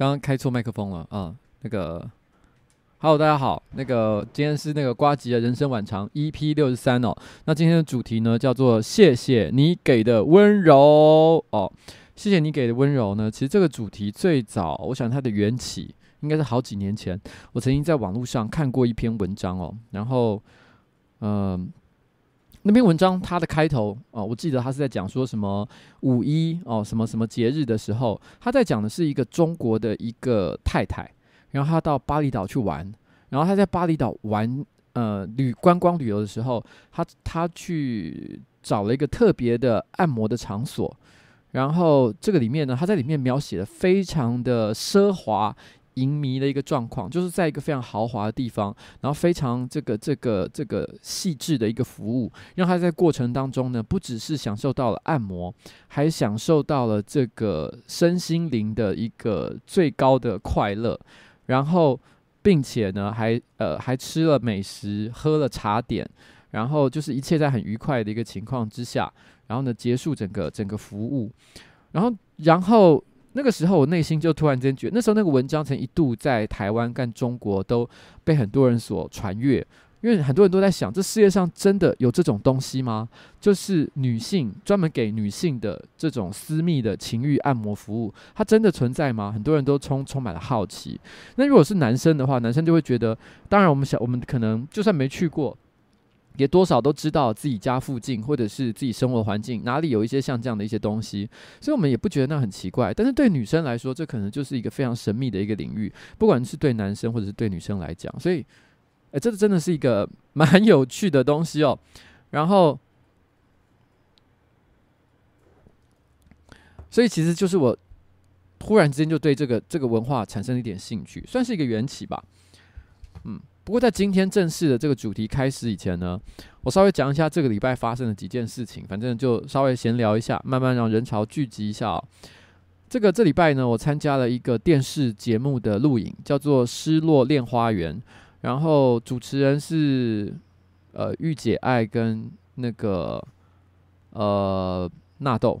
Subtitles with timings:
[0.00, 1.36] 刚刚开错麦克风了啊！
[1.60, 2.10] 那个
[3.00, 7.14] ，Hello，大家好，那个今天是那个瓜吉的人生晚长 EP 六十三哦。
[7.44, 11.70] 那今天的主题呢叫做“谢谢你给的温柔”哦。
[12.16, 17.20] 谢谢你给的温柔呢，其实这个主题最早，我想它的缘起应该是好几年前，
[17.52, 20.42] 我曾经在网络上看过一篇文章哦，然后，
[21.20, 21.70] 嗯、
[22.62, 25.66] 那篇文章它的开头哦，我记得他是在讲说什么
[26.00, 31.10] 五一哦，什么什么节日的时候，他在讲的是一个中国的一个太太，
[31.52, 32.92] 然后他到巴厘岛去玩，
[33.30, 36.62] 然后他在巴厘岛玩呃旅观光旅游的时候，
[36.92, 40.94] 他他去找了一个特别的按摩的场所，
[41.52, 45.56] 然后这个里面呢，他在里面描写的非常的奢华。
[45.94, 55.52] 淫靡的一个状况，就是在一个非常豪华的地方，然后非常这个这个这个细致的一个服务，让他在过程当中呢，不只是享受到了按摩，
[55.88, 60.98] 还享受到了这个身心灵的一个最高的快乐，
[61.46, 61.98] 然后
[62.42, 66.08] 并且呢，还呃还吃了美食，喝了茶点，
[66.52, 69.12] 然后就是一切在很愉快的一个情况之下，
[69.48, 71.30] 然后呢结束整个整个服务，
[71.92, 73.02] 然后然后。
[73.32, 77.88] 那个时候，我内心就突然间觉得，那时候那个文章曾一度在台湾跟中国都
[78.24, 79.64] 被很多人所传阅，
[80.00, 83.08] 因为很多人都在想，这世界上真的有这种东西吗？
[83.40, 89.30] 就是女性专门给女性的这种私密的情欲按摩服务，它真的存在吗？
[89.30, 90.98] 很多人都充充满了好奇。
[91.36, 93.16] 那如果是男生的话，男生就会觉得，
[93.48, 95.56] 当然我们想，我们可能就算没去过，
[96.36, 101.28] 也多少都知道自己家附近或者是自己生活环境哪里有一些像这样的一些东西，
[101.60, 102.92] 所以我们也不觉得那很奇怪。
[102.94, 108.44] 但是对女生来说，这可能就是一个非常神秘的一个领域，不管是对男生或者是对女生来讲，所以。
[109.12, 111.76] 哎，这真的是一个蛮有趣的东西哦。
[112.30, 112.78] 然后，
[116.88, 117.76] 所以其实就是我
[118.56, 122.22] 突然之间就对这个这个文化产生了一点兴趣，算是一个缘起吧。
[123.24, 126.18] 嗯，不过在今天正式的这个主题开始以前呢，
[126.62, 132.04] 我稍微讲一下这个礼拜发生的几件事情，反正就稍微闲聊一下，慢慢让人潮聚集一下哦。
[132.88, 137.94] 这个这礼拜呢，我参加了一个电视节目的录影，叫做《失落恋花园》。
[138.40, 140.34] 然后主持人是
[140.92, 143.22] 呃御姐爱跟那个
[144.10, 145.60] 呃纳豆，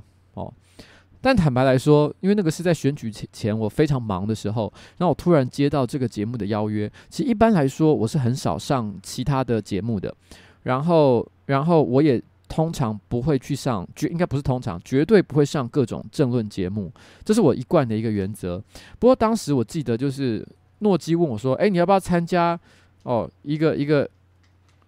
[1.20, 6.90] 但坦白来说，因为那个是在选举前前我非常忙的时候，然后我突然接到这个节目的邀约。
[7.08, 10.14] 其实一般来说我是很少上其他的节目的，
[10.62, 16.92] 然后然后我也通常不会去上，绝应该不是通常，绝对不会上各种政论节目，
[17.24, 18.62] 这是我一贯的一个原则。
[18.98, 20.46] 不过当时我记得就是。
[20.82, 22.58] 诺基问我说：“哎，你要不要参加？
[23.02, 24.08] 哦，一个一个，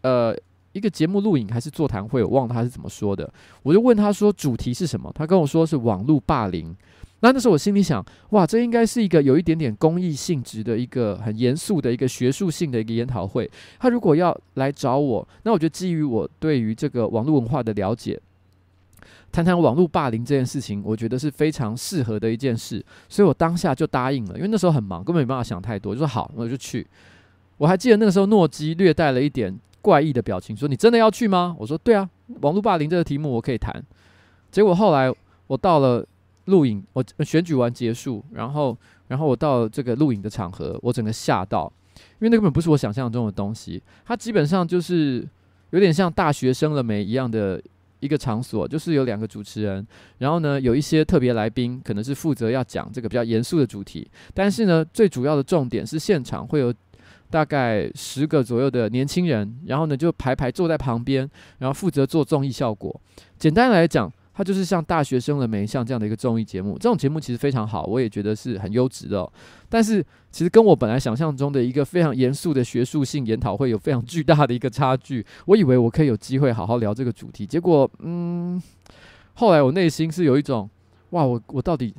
[0.00, 0.34] 呃，
[0.72, 2.22] 一个节目录影还是座谈会？
[2.22, 3.30] 我忘了他是怎么说的。
[3.62, 5.12] 我就问他说主题是什么？
[5.14, 6.74] 他跟我说是网络霸凌。
[7.20, 13.48] 那那时候我心里想，哇，这应该是一个有一点点公益性质的一个很严肃的一个学术性的一个研讨会。
[13.78, 18.20] 他如果要来找我，那我就基于我对于这个网络文化的了解。”
[19.30, 24.36] 谈谈网络霸凌这件事情，我觉得是非常适合的一件事，所以我当下就答应了。
[24.36, 26.86] 因为那时候很忙，根本没办法想太多，就说好，那我就去。
[27.56, 32.08] 我还记得那个时候，诺基略带了一点怪异的表情，说：“你真的要去吗？”我说：“对啊，
[32.40, 33.84] 网络霸凌这个题目我可以谈。”
[34.50, 35.12] 结果后来
[35.48, 36.06] 我到了
[36.46, 38.74] 录影，我选举完结束，然后
[39.08, 45.28] 然后我到这个录影的场合，我整个吓到，因为那根本不是我想象中的东西，它基本上就是
[45.70, 47.62] 有点像大学生了没一样的。
[48.02, 49.86] 一个场所就是有两个主持人，
[50.18, 56.74] 然后呢，有一些特别来宾，可能是负责要讲这个比较严肃的主题，但是呢，最主要的重点是现场会有
[57.32, 63.00] 大概十个左右的年轻人，然后呢就排排坐在旁边，然后负责做综艺效果。
[63.38, 64.12] 简单来讲。
[64.34, 69.30] 它就是像大学生了没像这样的一个综艺节目，这种节目其实非常好，我也觉得是很优质的。
[69.68, 75.22] 但是其实跟我本来想象中的一个非常严肃的学术性研讨会有非常巨大的一个差距。
[75.44, 78.60] 我以为我可以有机会好好聊这个主题，结果嗯，
[79.34, 80.68] 后来我内心是有一种
[81.10, 81.94] 哇，我我到底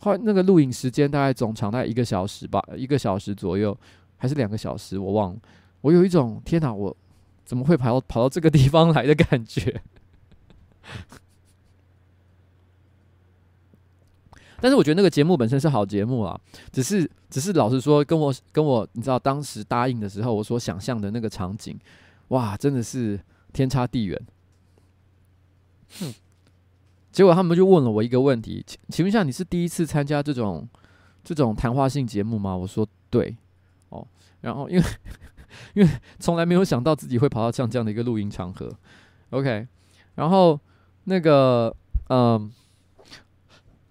[0.00, 3.74] 后来那个录影时间大概总长在一个小时吧，一个小时左右
[4.16, 5.40] 还是两个小时，我忘了。
[5.82, 6.96] 我有一种天哪，我
[7.44, 9.82] 怎么会跑到跑到这个地方来的感觉。
[14.58, 16.40] 但是我觉得那个节目本身是好节目啊，
[16.72, 21.78] 只是只是老实说，跟我跟我你知道当时答应的时候，我所想象的那个场景，
[22.28, 23.20] 哇，真的是
[23.52, 24.20] 天差地远。
[26.00, 26.14] 哼，
[27.12, 30.66] 结果他们就问了我一个问题，请请问一下，你是第一次参加这种
[31.22, 32.56] 这种谈话性节目吗？
[32.56, 33.36] 我说对，
[33.90, 34.06] 哦，
[34.40, 34.84] 然后因为
[35.74, 38.70] 因为从来没有想到自己会跑到像这样的一个录音场合
[39.30, 39.66] ，OK，
[40.14, 40.58] 然后
[41.04, 41.74] 那个
[42.08, 42.50] 嗯。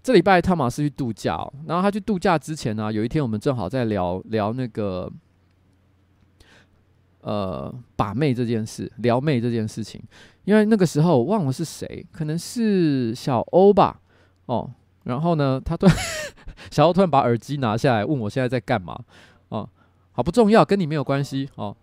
[0.02, 1.36] 这礼拜汤马斯去度假，
[1.66, 5.10] 然后他去度假之前呢，有一天我们正好在聊聊那个
[7.22, 10.00] 呃把妹这件事，撩妹这件事情。
[10.44, 14.00] 因为那个时候我忘了是谁，可能是小欧吧，
[14.44, 14.70] 哦，
[15.02, 15.96] 然后呢，他突然
[16.70, 18.96] 小欧突然把耳机拿下来，问我现在在干嘛，
[19.48, 19.68] 哦，
[20.16, 21.76] 好不重要，跟你没有关系哦。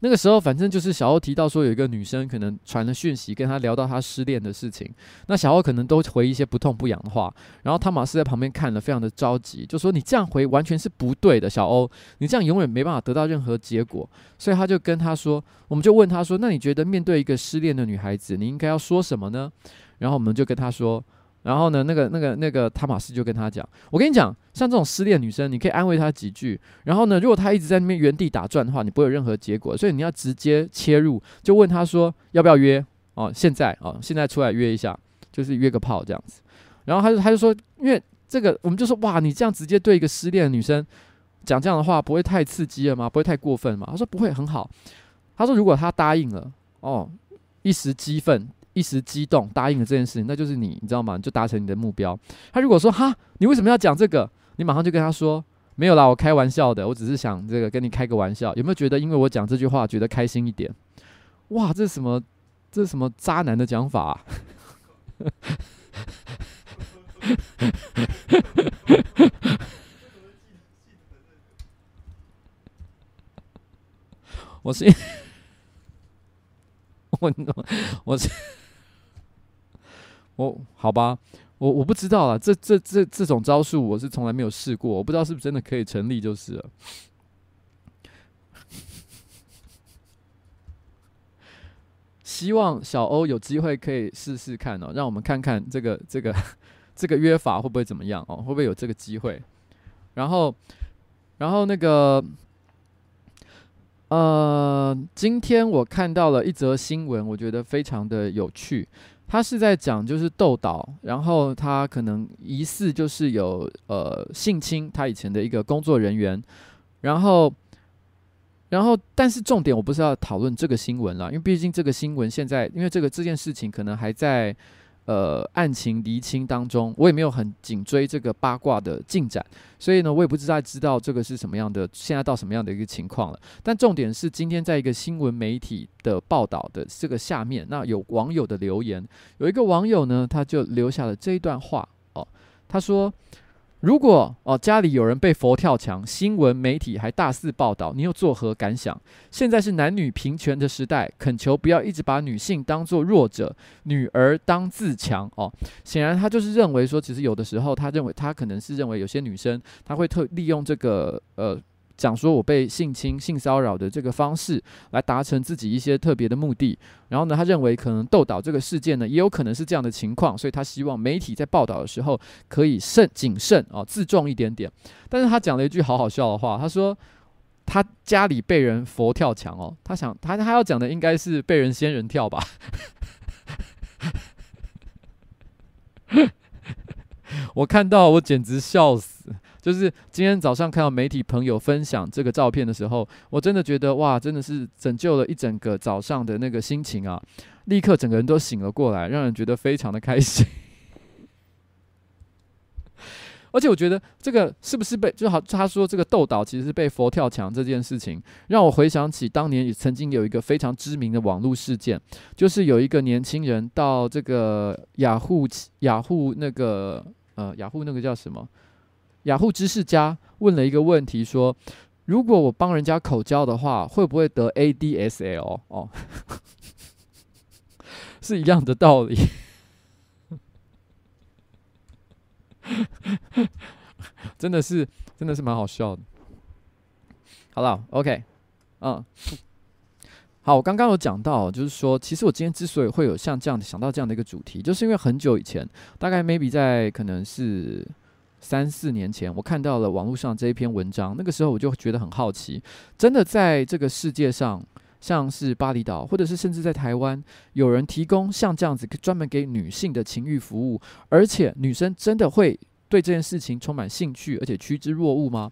[0.00, 4.90] 那个时候，反正就是小欧提到说，有一个女生可能传了讯息跟他聊到他失恋的事情，
[5.26, 7.30] 那小欧可能都回一些不痛不痒的话，
[7.64, 19.52] 然后汤马斯在旁边看了，非常的着急，就说：“你这样回完全是不对的，小欧，你这样永远没办法得到任何结果。”所以他就跟他说，我们就问他说：“那你觉得面对一个失恋的女孩子，你应该要说什么呢？”
[19.98, 21.04] 然后我们就跟他说。
[21.46, 26.60] 然后呢，那个、那个、那个汤马斯就跟他讲：“我跟你讲，像这种失恋女生，你可以安慰她几句。
[26.82, 29.76] 然后呢，如果她一直在那边原地打转的话，你不会有任何结果。
[29.76, 32.84] 所以你要直接切入，就问她说要不要约
[33.14, 33.30] 哦？
[33.32, 34.98] 现在哦，现在出来约一下，
[35.30, 36.42] 就是约个炮这样子。
[36.84, 40.84] 然后他就他就说，因为这个，我们就说哇，你这样直接对一个失恋的女生
[41.44, 43.08] 讲这样的话，不会太刺激了吗？
[43.08, 43.86] 不会太过分吗？
[43.88, 44.68] 他说不会，很好。
[45.36, 46.50] 他说如果她答应了，
[46.80, 47.08] 哦，
[47.62, 51.16] 一时激愤。”一时激动答应了这件事情，那就是你，你知道吗？
[51.16, 52.18] 就达成你的目标。
[52.52, 54.30] 他如果说哈，你为什么要讲这个？
[54.56, 55.42] 你马上就跟他说，
[55.76, 58.54] 没有啦，我开玩笑的，我只是想这个跟你开个玩笑。
[58.54, 60.70] 有没有觉得因为我讲这句话觉得开心一点？
[61.48, 62.22] 哇，这是什么？
[62.70, 64.20] 这是什么渣男的讲法啊？
[74.62, 74.84] 我是
[77.20, 77.32] 我
[78.04, 78.28] 我是
[80.36, 81.18] 我好吧，
[81.58, 86.70] 我我不知道啊，这这这这种招数我是从来没有试过，我不知道是不是真的可以成立，就是了。
[92.22, 96.34] 希望小欧有机会可以试试看哦，让我们看看这个这个
[96.94, 99.42] 这个约法会不会怎么样哦，会不会有这个机会？
[100.14, 100.54] 然后，
[101.38, 102.24] 然后那个。
[104.08, 108.86] 呃，今天我看到了一则新闻，我觉得非常的有趣。
[109.26, 116.42] 他是在讲就是豆岛，然后他可能疑似就是有呃性侵他以前的一个工作人员，
[117.00, 117.52] 然后，
[118.68, 124.54] 然后但是重点我不是要讨论这个新闻了，因为毕竟这个新闻现在因为这个这件事情可能还在。
[125.06, 129.44] 呃，案情厘清当中，我也没有很紧追这个八卦的进展，
[129.78, 133.40] 所以呢，我也不知道知道这个是什么样的，现在到什么样的一个情况了。
[133.62, 139.02] 但重点是，今天在一个新闻媒体的报道的这个下面，那有网友的留言，
[139.38, 142.26] 有一个网友呢，他就留下了这一段话哦，
[142.68, 143.12] 他说。
[143.86, 149.00] 如果哦家里有人被佛跳墙，新闻媒体还大肆报道，你又作何感想？
[149.30, 155.52] 现在是男女平权的时代，恳求不要一直把女性当作弱者，女儿当自强哦。
[155.84, 161.56] 显然他就是认为说，其实有的时候他认为他可能是认为有些女生她会特利用这个呃。
[161.96, 174.70] 讲说我被性侵、性骚扰的这个方式来达成自己一些特别的目的，然后呢，他认为可能斗岛这个事件呢，也有可能是这样的情况，所以他希望媒体在报道的时候可以慎谨慎啊，自重一点点。
[175.08, 176.96] 但是他讲了一句好好笑的话，他说
[177.64, 182.44] 他家里被人佛跳墙哦，他想他他要讲的应该是被人仙人跳吧。
[187.54, 189.34] 我看到我简直笑死。
[189.66, 197.20] 就是今天早上看到媒体朋友分享这个照片的时候，我真的觉得哇，真的是拯救了一整个早上的那个心情啊！
[197.64, 200.46] 立刻整个人都醒了过来，让人觉得非常的开心。
[203.50, 205.40] 而且我觉得这个是不是被就好？
[205.40, 212.00] 他说这个豆岛其实是被佛跳墙这件事情，让我回想起当年也曾经有一个非常知名的网络事件，
[212.36, 215.44] 就是有一个年轻人到这个雅虎
[215.80, 217.04] 雅虎那个
[217.34, 218.48] 呃雅虎那个叫什么？
[219.26, 221.56] 雅虎知识家问了一个问题，说
[222.06, 225.88] ：“如果我帮人家口交的话，会不会得 ADSL？” 哦，
[228.22, 229.16] 是一样的道理，
[234.38, 234.86] 真的是，
[235.18, 236.02] 真的是蛮好笑的。
[237.52, 238.22] 好了，OK，
[238.78, 239.04] 嗯，
[240.42, 245.68] 好，我刚刚有讲到，就是说，其实我今天之所以会有像这样想到这样的一个主题，就是因为很久以前，
[245.98, 247.84] 大概 maybe 在可能是。
[248.46, 252.62] 三四年前，我看到了网络上这一篇文章，那个时候我就觉得很好奇，
[252.96, 254.64] 真的在这个世界上，
[255.00, 257.20] 像是巴厘岛，或者是甚至在台湾，
[257.54, 262.56] 有人提供像这样子专门给女性的情欲服务，而且女生真的会
[262.88, 265.50] 对这件事情充满兴趣，而且趋之若鹜吗？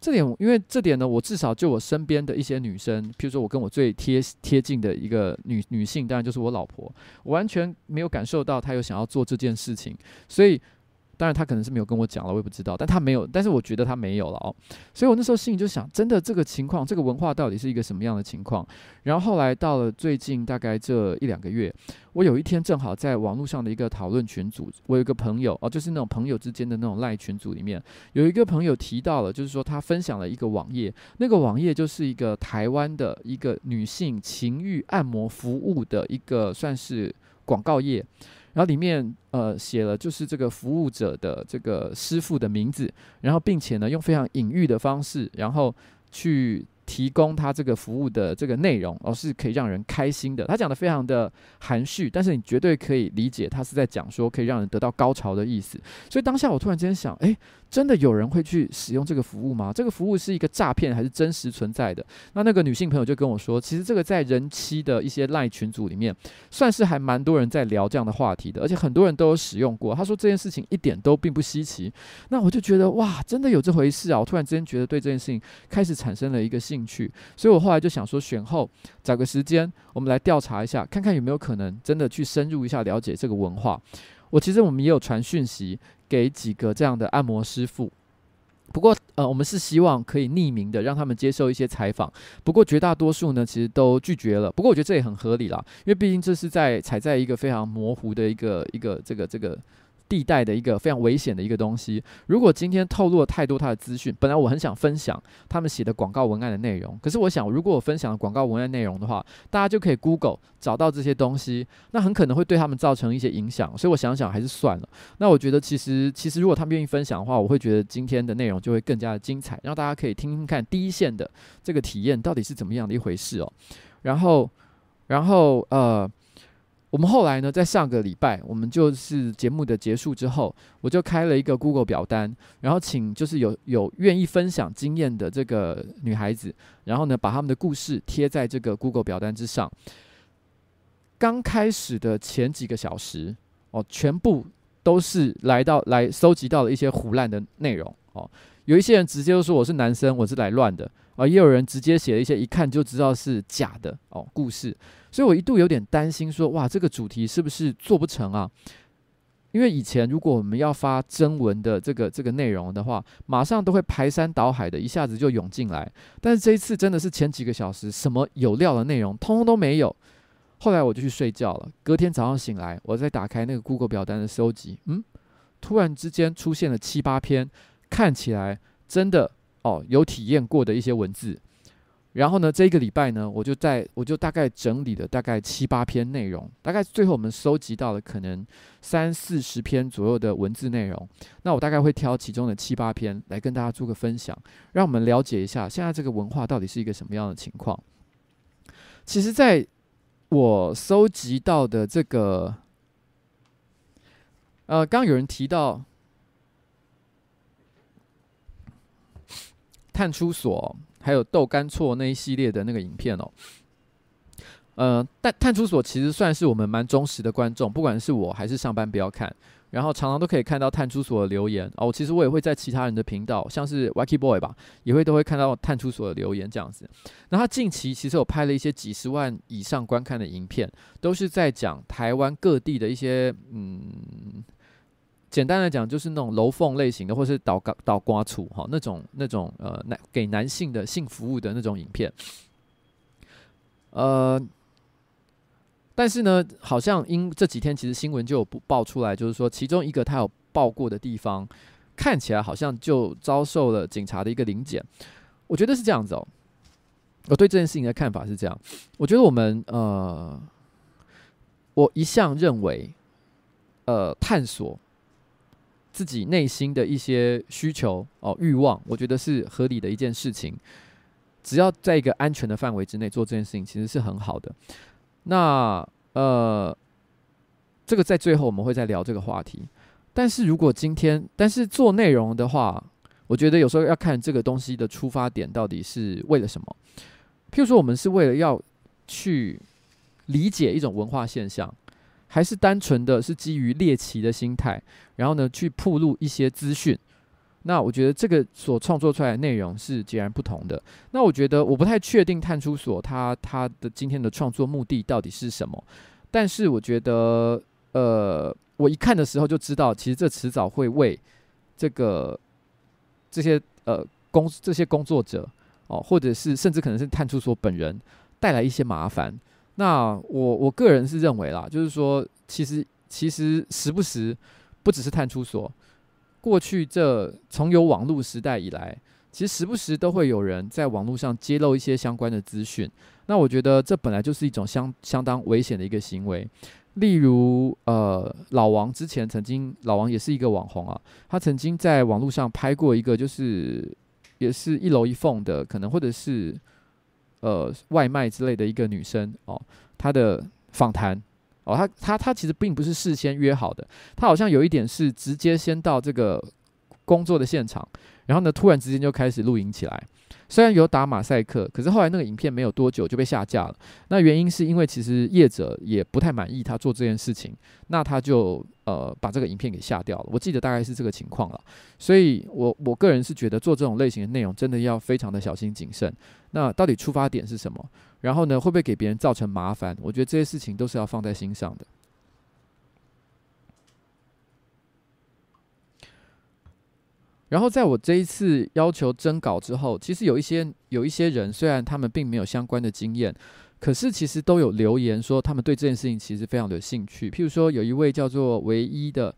[0.00, 6.90] 这点，因为这点呢，我至少就我身边的一些女生，譬如说我跟我最贴贴近的一个女女性，当然就是我老婆，
[7.24, 9.94] 我完全没有感受到她有想要做这件事情，
[10.28, 10.58] 所以。
[11.16, 12.76] 当然，他可能是没有跟我讲了，我也不知道。
[12.76, 14.54] 但他没有，但是我觉得他没有了哦。
[14.92, 18.66] 所以我那时候心里就想，真的这个情况，这个文化到底是一个什么样的情况？
[19.04, 21.72] 然后后来到了最近大概这一两个月，
[22.12, 27.82] 我有一天正好在网络上的一个讨论群组，我有一个朋友哦，就是那种朋友之间的那种赖群组里面，
[28.12, 38.04] 有一个朋友提到了，就是说他分享了一个网页，那个网页就是一个台湾的一个女性情欲按摩服务的一个算是广告页。
[38.56, 45.72] 然后里面呃写了就是这个服务者的这个师傅的名字，然后并且呢用非常隐喻的方式，然后
[46.10, 46.66] 去。
[46.86, 50.44] 提供他这个服务的这个内容，而是可以让人开心的。
[50.44, 55.80] 他讲的非常的含蓄，但是你绝对可以理解，他是在讲说可以让人得到高潮的意思。
[56.08, 57.36] 所以当下我突然间想，诶，
[57.70, 59.72] 真的有人会去使用这个服务吗？
[59.72, 62.04] 这个服务是一个诈骗还是真实存在的？
[62.34, 66.14] 那那个女性朋友就跟我说，其实这个在人妻的一些赖群组里面，
[66.50, 69.94] 算是还蛮多人在聊这样的话题的，而且很多人都有使用过。
[69.94, 71.92] 他说这件事情一点都并不稀奇。
[72.28, 74.18] 那我就觉得哇，真的有这回事啊！
[74.18, 76.56] 我突然之间觉得对这件事情开始产生了一个。
[76.66, 78.68] 兴趣，所以我后来就想说，选后
[79.00, 83.80] 找个时间，我们来调查一下，看看有没有可能真的去深入一下了解这个文化。
[84.30, 87.90] 我其实我们也有传讯息给几个这样的按摩师傅，
[88.72, 92.12] 不过，呃，我们是希望可以匿名的让他们接受一些采访。
[92.44, 94.50] 不过，绝大多数呢，其实都拒绝了。
[94.52, 99.58] 不过，我觉得这也很合理啦，因为毕竟这是在踩在一个非常模糊的一个一个这个这个。
[100.08, 102.02] 地带的一个非常危险的一个东西。
[102.26, 113.76] 如果今天透露了太多他的资讯，本来我很想分享他们写的广告文案的内容，可是我想，如果我分享广告文案内容的话，大家就可以 Google 找到这些东西，那很可能会对他们造成一些影响。
[113.76, 114.88] 所以我想想还是算了。
[115.18, 121.30] 那我觉得其实其实如果他们愿意分享的话，我会觉得今天的内容就会更加的精彩，让大家可以听听看第一线的
[121.62, 123.52] 这个体验到底是怎么样的一回事哦。
[124.02, 124.48] 然后，
[125.08, 126.10] 然后呃。
[126.96, 139.70] 我们后来呢，在上个礼拜，我们就是节目的结束之后，我就开了一个 Google 表单，然后请就是有有愿意分享经验的这个女孩子，然后呢，把他们的故事贴在这个 Google 表单之上。
[141.18, 143.36] 刚开始的前几个小时，
[143.72, 144.46] 哦，全部
[144.82, 148.30] 都是来到来搜集到了一些胡烂的内容，哦，
[148.64, 150.90] 有一些人直接就说我是男生，我是来乱的。
[151.16, 154.76] 啊，也有人直接写了一些一看就知道是假的哦故事，
[155.10, 158.50] 所以我一度有点担心说，哇，这个主题是不是做不成啊？
[159.52, 169.96] 因为以前如果我们要发征文的这个这个内容的话，马上都会排山倒海的一下子就涌进来，但是这一次真的是前几个小时什么有料的内容通通都没有。
[170.58, 175.02] 后来我就去睡觉了，隔天早上醒来，我再打开那个 Google 表单的收集，嗯，
[175.62, 177.48] 突然之间出现了七八篇，
[177.88, 179.30] 看起来真的。
[179.66, 181.36] 哦，有体验过的一些文字，
[182.12, 188.46] 然后呢，这一个礼拜呢，我就在我就大概整理了大概七八篇内容，大概最后我们收集到了可能
[188.80, 191.08] 三四十篇左右的文字内容。
[191.42, 194.38] 那我大概会挑其中的七八篇来跟大家做个分享，
[194.74, 197.76] 让我们了解一下现在这个文化到底是一个什么样的情况。
[199.04, 199.66] 其实，在
[200.28, 202.54] 我收集到的这个，
[204.66, 205.82] 呃，刚刚有人提到。
[209.96, 213.32] 探出所，还有豆干错那一系列的那个影片哦，
[214.74, 219.34] 呃，但探出所其实算是我们蛮忠实的观众，不管是我还是上班不要看，
[219.70, 221.90] 然后常常都可以看到探出所的留言哦。
[221.90, 226.86] 其实我也会在其他人的频道，像是 Wacky Boy 吧，也会都会看到探出所的留言这样子。
[227.30, 234.44] 那他近期其实有拍了一些几十万以上观看的影片，都是在讲台湾各地的一些嗯。
[235.28, 242.10] 简单来讲，就是那种楼凤类型的，或是倒倒刮处哈那种那种呃男给男性的性服务的那种影片。
[243.90, 244.40] 呃，
[245.94, 251.46] 但是呢，好像因这几天其实新闻就有爆出来，就是说其中一个他有爆过的地方，
[251.96, 254.82] 看起来好像就遭受了警察的一个临检。
[255.48, 256.26] 我觉得是这样子哦，
[257.28, 258.58] 我对这件事情的看法是这样。
[258.96, 260.40] 我觉得我们呃，
[261.74, 262.90] 我一向认为，
[263.84, 264.78] 呃，探索。
[265.96, 270.54] 自己内心的一些需求哦，欲望，我觉得是合理的一件事情。
[271.42, 274.54] 只要在一个安全的范围之内做这件事情，其实是很好的。
[275.22, 276.76] 那呃，
[277.86, 279.62] 这个在最后我们会再聊这个话题。
[280.12, 282.84] 但是如果今天，但是做内容的话，
[283.26, 286.76] 我觉得有时候要看这个东西的出发点到底是为了什么。
[287.50, 288.60] 譬如说，我们是为了要
[289.08, 289.58] 去
[290.26, 291.74] 理解一种文化现象。
[292.28, 294.82] 还是单纯的是基于猎奇的心态，
[295.16, 296.98] 然后呢，去曝露一些资讯。
[297.62, 300.80] 那我觉得这个所创作出来的内容是截然不同的。
[301.10, 305.82] 那我觉得我不太确定探出所他他的今天的创作目的到底是什么，
[306.30, 307.60] 但是我觉得，
[307.90, 311.18] 呃，我一看的时候就知道，其实这迟早会为
[311.76, 312.38] 这个
[313.30, 315.48] 这些呃工这些工作者
[315.88, 318.00] 哦，或者是甚至可能是探出所本人
[318.38, 319.36] 带来一些麻烦。
[319.78, 324.34] 那我我个人是认为啦，就是说，其实其实时不时，
[324.82, 325.70] 不只是探出所，
[326.40, 328.96] 过去这从有网络时代以来，
[329.30, 332.90] 其实时不时都会有人在网络上揭露一些相关的资讯。
[333.26, 336.48] 那我觉得这本来就是一种相相当危险的一个行为。
[336.94, 343.94] 例如，呃，老王之前曾经，老王也是一个网红啊，他曾经在网络上拍过一个，就是
[344.38, 346.56] 也是一楼一凤的，可能或者是。
[347.40, 349.60] 呃，外卖之类的一个女生哦，
[349.96, 351.20] 她的访谈
[351.64, 356.42] 哦，她她她其实并不是事先约好的，她好像有一点是直接先到这个
[357.04, 357.86] 工作的现场，
[358.26, 360.06] 然后呢，突然之间就开始录影起来。
[360.48, 363.74] 虽然有打马赛克，可是后来那个影片没有多久就被下架了。
[364.08, 367.54] 那原因是因为其实业者也不太满意他做这件事情，
[367.88, 370.26] 那他就呃把这个影片给下掉了。
[370.32, 371.60] 我记得大概是这个情况了。
[371.98, 376.12] 所以我我个人是觉得做这种类型的内容真的要非常的小心谨慎。
[376.52, 377.84] 那到底出发点是什么？
[378.20, 379.96] 然后呢，会不会给别人造成麻烦？
[380.00, 381.84] 我觉得这些事情都是要放在心上的。
[387.48, 393.34] 然后在我这一次要求征稿之后，其实有一些有一些人，虽然他们并没有相关的经验，
[393.78, 397.30] 可是其实都有留言说他们对这件事情其实非常的有兴趣。
[397.30, 399.34] 譬如说，有一位叫做唯一的。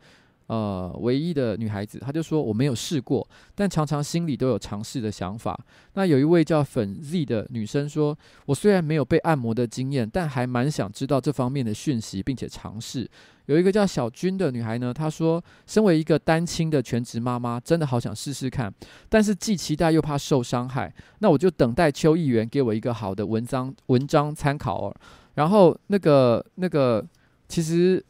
[0.48, 5.58] 呃，唯一的女孩子，她就说我没有试过，但常常心里都有尝试的想法。
[5.92, 13.06] 那有一位叫粉 Z 的女生说，我虽然没有被按摩的经验，但还蛮想知道这方面的讯息，并且尝试。
[13.44, 18.72] 有一个叫小君的女孩呢，她说，身为一个单亲的全职妈妈，真的好想试试看，
[19.10, 20.90] 但是既期待又怕受伤害。
[21.18, 24.96] 那我就等待邱议员给我一个好的文章文章参考哦。
[25.34, 27.04] 然后那个那个，
[27.48, 28.02] 其实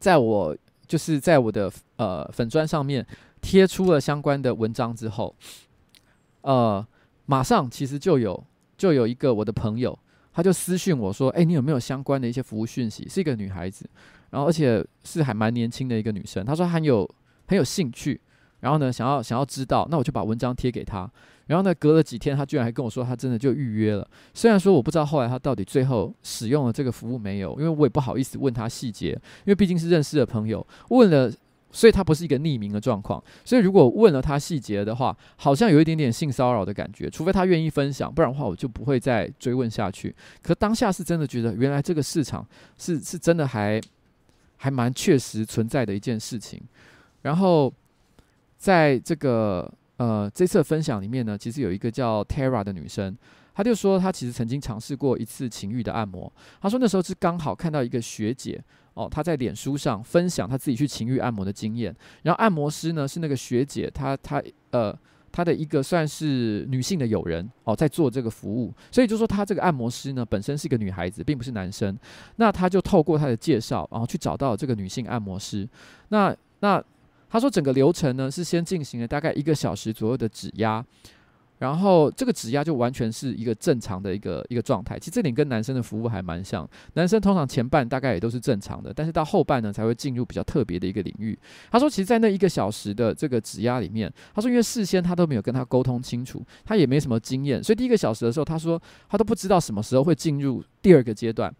[0.00, 0.56] 在我。
[0.92, 3.06] 就是在我的呃粉砖上面
[3.40, 5.34] 贴出了相关的文章之后，
[6.42, 6.86] 呃，
[7.24, 8.44] 马上其实就有
[8.76, 9.98] 就有一个我的朋友，
[10.34, 13.88] 他就私讯我说：“哎，你有没有相关的一些服务讯息？”是一个女孩子，
[14.28, 16.44] 然后而且是还蛮年轻的一个女生。
[16.44, 17.08] 她说很有
[17.46, 18.20] 很有兴趣，
[18.62, 21.08] 然后呢想要想要知道，那我就把文章贴给他。
[21.48, 24.08] 然后呢，隔了几天，他居然还跟我说，他真的就预约了。
[24.32, 31.30] 虽然说我不知道后来他到底最后使用了这个服务没有，因为我也不好意思问他细节，因为毕竟是认识的朋友，问了，
[31.72, 33.22] 所以他不是一个匿名的状况。
[33.44, 40.14] 所以如果问了他细节的话，好像有一点点性骚扰的感觉，除非他愿意分享，不然的话我就不会再追问下去。
[40.42, 42.46] 可当下是真的觉得，原来这个市场
[42.78, 43.80] 是是真的还
[44.58, 46.62] 还蛮确实存在的一件事情。
[47.22, 47.72] 然后
[48.62, 49.68] 在这个。
[49.98, 53.16] 呃，这次分享里面呢，其实有一个叫 Tara 的女生，
[53.54, 56.32] 她就说她其实曾经尝试过一次情欲的按摩。
[56.60, 58.60] 她说那时候是刚好看到一个学姐
[58.94, 61.94] 哦，她在脸书上分享她自己去情欲按摩的经验。
[62.22, 64.98] 然后按摩师呢是那个学姐，她她呃
[65.30, 68.74] 她的一个算是女性的友人哦，在做这个服务。
[68.90, 71.96] 所以就说她这个按摩师呢本身是一个女孩子，并不是男生。
[72.36, 75.68] 那她就透过她的介绍，然后去找到这个女性按摩师。
[76.08, 76.82] 那那。
[77.32, 80.84] 他说，整个流程呢是先进行了大概一个小时左右的指压，
[81.60, 84.98] 然后这个指压就完全是一个正常的一个一个状态。
[84.98, 91.38] 其实这点跟男生的服务还蛮像，男生通常前半大概也都是正常的，但是到后半呢才会进入比较特别的一个领域。
[91.70, 101.50] 他说，其实，在那一个小时的这个指压里面，他说，因为事先他都没有跟他沟通清楚，他也没什么经验，所以第一个小时的时候，他说他都不知道什么时候会进入第二个阶段。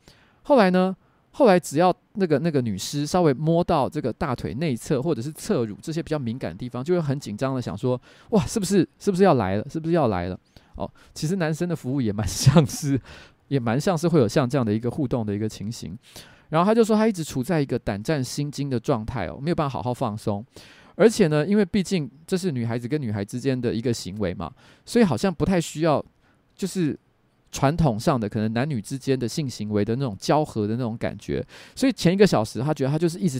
[0.42, 0.94] 后来呢？
[1.34, 7.98] 后来只要那个那个女尸稍微摸到这个大腿内侧或者是侧乳这些比较敏感的地方，就会很紧张的想说：
[8.30, 9.66] 哇，是不是是不是要来了？
[9.68, 10.38] 是不是要来了？
[10.76, 13.00] 哦，其实男生的服务也蛮像是，
[13.48, 15.98] 也蛮像是会有像这样的一个互动的一个情形。
[16.50, 20.44] 然后他就说他一直处在一个胆战心惊的状态哦，没有办法好好放松。
[20.96, 24.52] 而且呢，因为毕竟这是女孩子跟女孩之间的一个行为嘛，
[24.84, 26.04] 所以好像不太需要
[26.54, 26.98] 就是。
[27.52, 31.44] 传统上的可能男女之间的性行为的那种交合的那种感觉，
[31.76, 33.38] 所以前一个小时他觉得他就是一直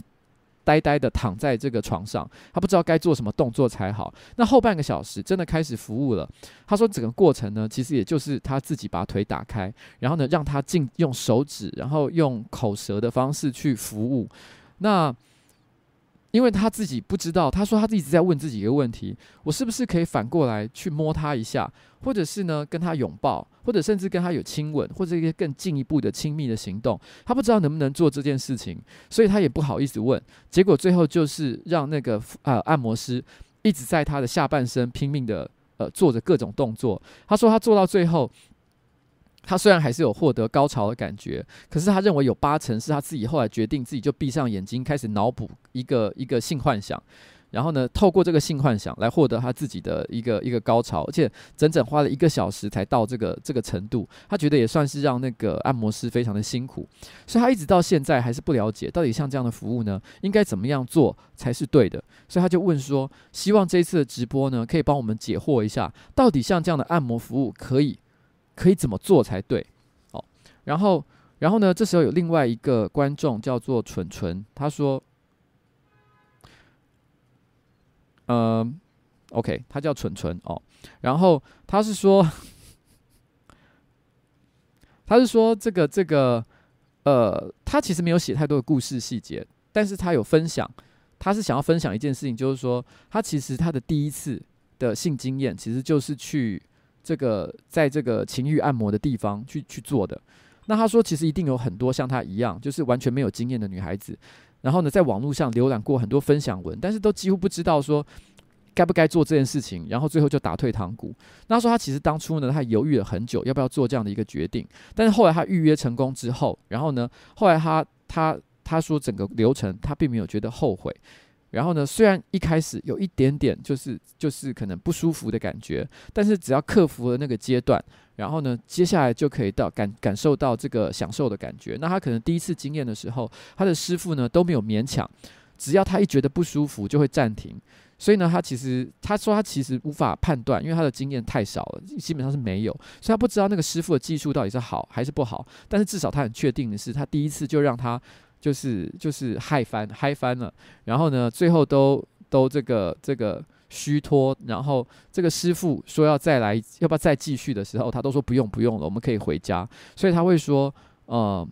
[0.63, 4.13] 呆呆的躺在这个床上，他不知道该做什么动作才好。
[4.37, 6.29] 那后半个小时真的开始服务了，
[6.65, 14.29] 他说整个过程呢，其实也就是他自己把腿打开，然后呢让他进用手指，然后用口舌的方式去服务。
[14.77, 15.13] 那
[16.33, 26.99] 因为他自己不知道，他说他一直在问自己一个问题：我是不是可以反过来去摸他一下，或者是呢跟他拥抱，或者甚至跟他有亲吻，或者一些更进一步的亲密的行动？
[27.23, 30.19] 他不知道能不能做这件事情，所以他也不好意思问。
[30.49, 33.23] 结果最后就是让那个呃按摩师
[33.61, 36.99] 一直在他的下半身拼命的呃做着各种动作。
[37.27, 38.29] 他说他做到最后。
[39.45, 47.01] 他虽然还是有获得高潮的感觉，可是他认为有八成是他自己后来决定自己就闭上眼睛，开始脑补一个一个性幻想，
[47.51, 54.07] 然后呢，透过这个性幻想来获得他自己的一个一个高潮，而且整整花了一个小时才到这个这个程度。
[54.29, 56.87] 他觉得也算是让那个按摩师非常的辛苦，
[57.27, 62.01] 所以他一直到现在还是不了解到底像这样的服务呢，应该怎么样做才是对的。
[62.29, 67.99] 所以他就问说，希望这一次的直播呢，可以帮我们解惑一下，到底像这样的按摩服务可以。
[68.55, 69.65] 可以怎么做才对？
[70.11, 70.23] 哦，
[70.65, 71.03] 然后，
[71.39, 71.73] 然后呢？
[71.73, 75.01] 这时候有另外一个观众叫做蠢蠢，他说
[78.27, 78.73] ：“呃
[79.31, 80.61] ，OK，他叫蠢蠢哦。
[81.01, 82.25] 然后他是说，
[85.05, 86.45] 他是说这个这个，
[87.03, 90.69] 呃，他其实没有写太多的故事细节，但是他有分享，
[91.19, 94.41] 他是想要分享一件事情，就是说，他其实他的第一次
[94.79, 96.61] 的性经验，其实就是去。”
[97.03, 100.19] 这个在这个情欲按摩的地方去去做的，
[100.67, 104.17] 那他说其实一定有很多像他一样，就是完全没有经验的女孩子，
[104.61, 108.05] 然后呢，在网络上浏览过很多分享文，但是都几乎不知道说
[108.73, 111.13] 该不该做这件事情，然后最后就打退堂鼓。
[111.47, 120.95] 那他说他其实当初呢，他犹豫了很久，要不要做这样的一个决定，但是后来他预约成功之后，然后呢，后来他他他说整个流程他并没有觉得后悔。
[121.53, 127.83] 然后呢，虽然一开始有一点点就是就是可能不舒服的感觉，但是只要克服了那个阶段，
[128.15, 131.77] 然后呢，接下来就可以到感感受到这个享受的感觉。
[131.79, 135.09] 那他可能第一次经验的时候，他的师傅呢都没有勉强，
[135.57, 137.55] 只要他一觉得不舒服就会暂停。
[137.99, 145.45] 所以呢，他其实他说他其实无法判断，因为他的经验太少了，基本上是没有，所以他不知道那个师傅的技术到底是好还是不好。
[145.69, 148.01] 但是至少他很确定的是，他第一次就让他
[148.43, 150.53] 就是就是嗨翻嗨翻了，
[150.83, 159.65] 然后呢，最后都都这个这个虚脱，然后这个师傅说要再来，要不要再继续的时候，他都说不用不用了，我们可以回家。
[159.95, 160.75] 所以他会说，
[161.05, 161.47] 呃，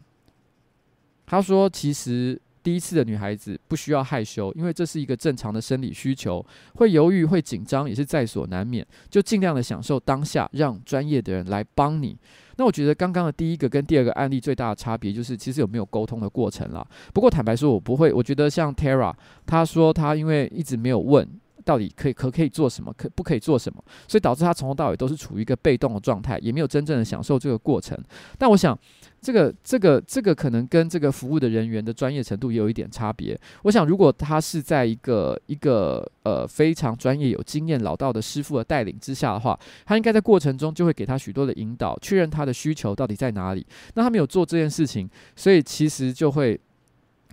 [1.26, 2.38] 他说其实。
[2.64, 12.16] 第一次的女孩子不需要害羞，因为这是一个正常的生理需求，会犹豫、会紧张也是在所难免，就尽量的享受当下，让专业的人来帮你。
[12.62, 16.86] 那我觉得刚刚的第一个跟第二个案例最大的差别就是，其实有没有沟通的过程啦。
[17.12, 19.12] 不过坦白说，我不会，我觉得像 Tara，
[19.48, 21.28] 他说他因为一直没有问。
[21.62, 23.84] 到底可以可可以做什么，可不可以做什么？
[24.08, 27.98] 所以导致他从头到尾都是处于一个被动的状态，也没有真正的享受这个过程。
[28.38, 28.78] 但我想，
[29.22, 33.40] 这个这个这个可能跟这个服务的人员的专业程度也有一点差别。
[33.64, 43.66] 我想，如果他是在一个一个呃非常专业、有经验、老道的师傅的带领之下的话，他应该在过程中就会给他许多的引导，确认他的需求到底在哪里。
[43.94, 46.60] 那他没有做这件事情，所以其实就会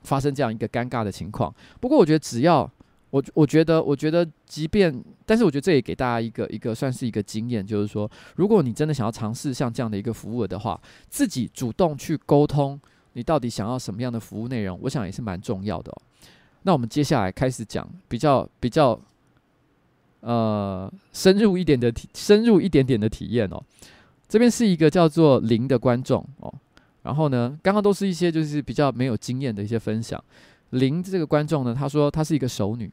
[0.02, 1.54] 发生这样一个尴尬的情况。
[1.80, 2.70] 不过，我觉得只要
[3.10, 12.78] 我我觉得，我觉得，即便，但是我觉得这也给大家一个一个算是一个经验，就是说，如果你真的想要尝试像这样的一个服务的话，自己主动去沟通，
[13.14, 15.96] 你到底想要什么样的服务内容，我想也是蛮重要的哦。
[16.64, 19.00] 那我们接下来开始讲比较比较，
[20.20, 23.62] 呃，深入一点的体，深入一点点的体验哦。
[24.28, 26.52] 这边是一个叫做零的观众哦，
[27.02, 30.22] 然后呢，刚刚都是一些就是比较没有经验的一些分享。
[30.70, 32.90] 林这个观众呢，他说他是一个熟女。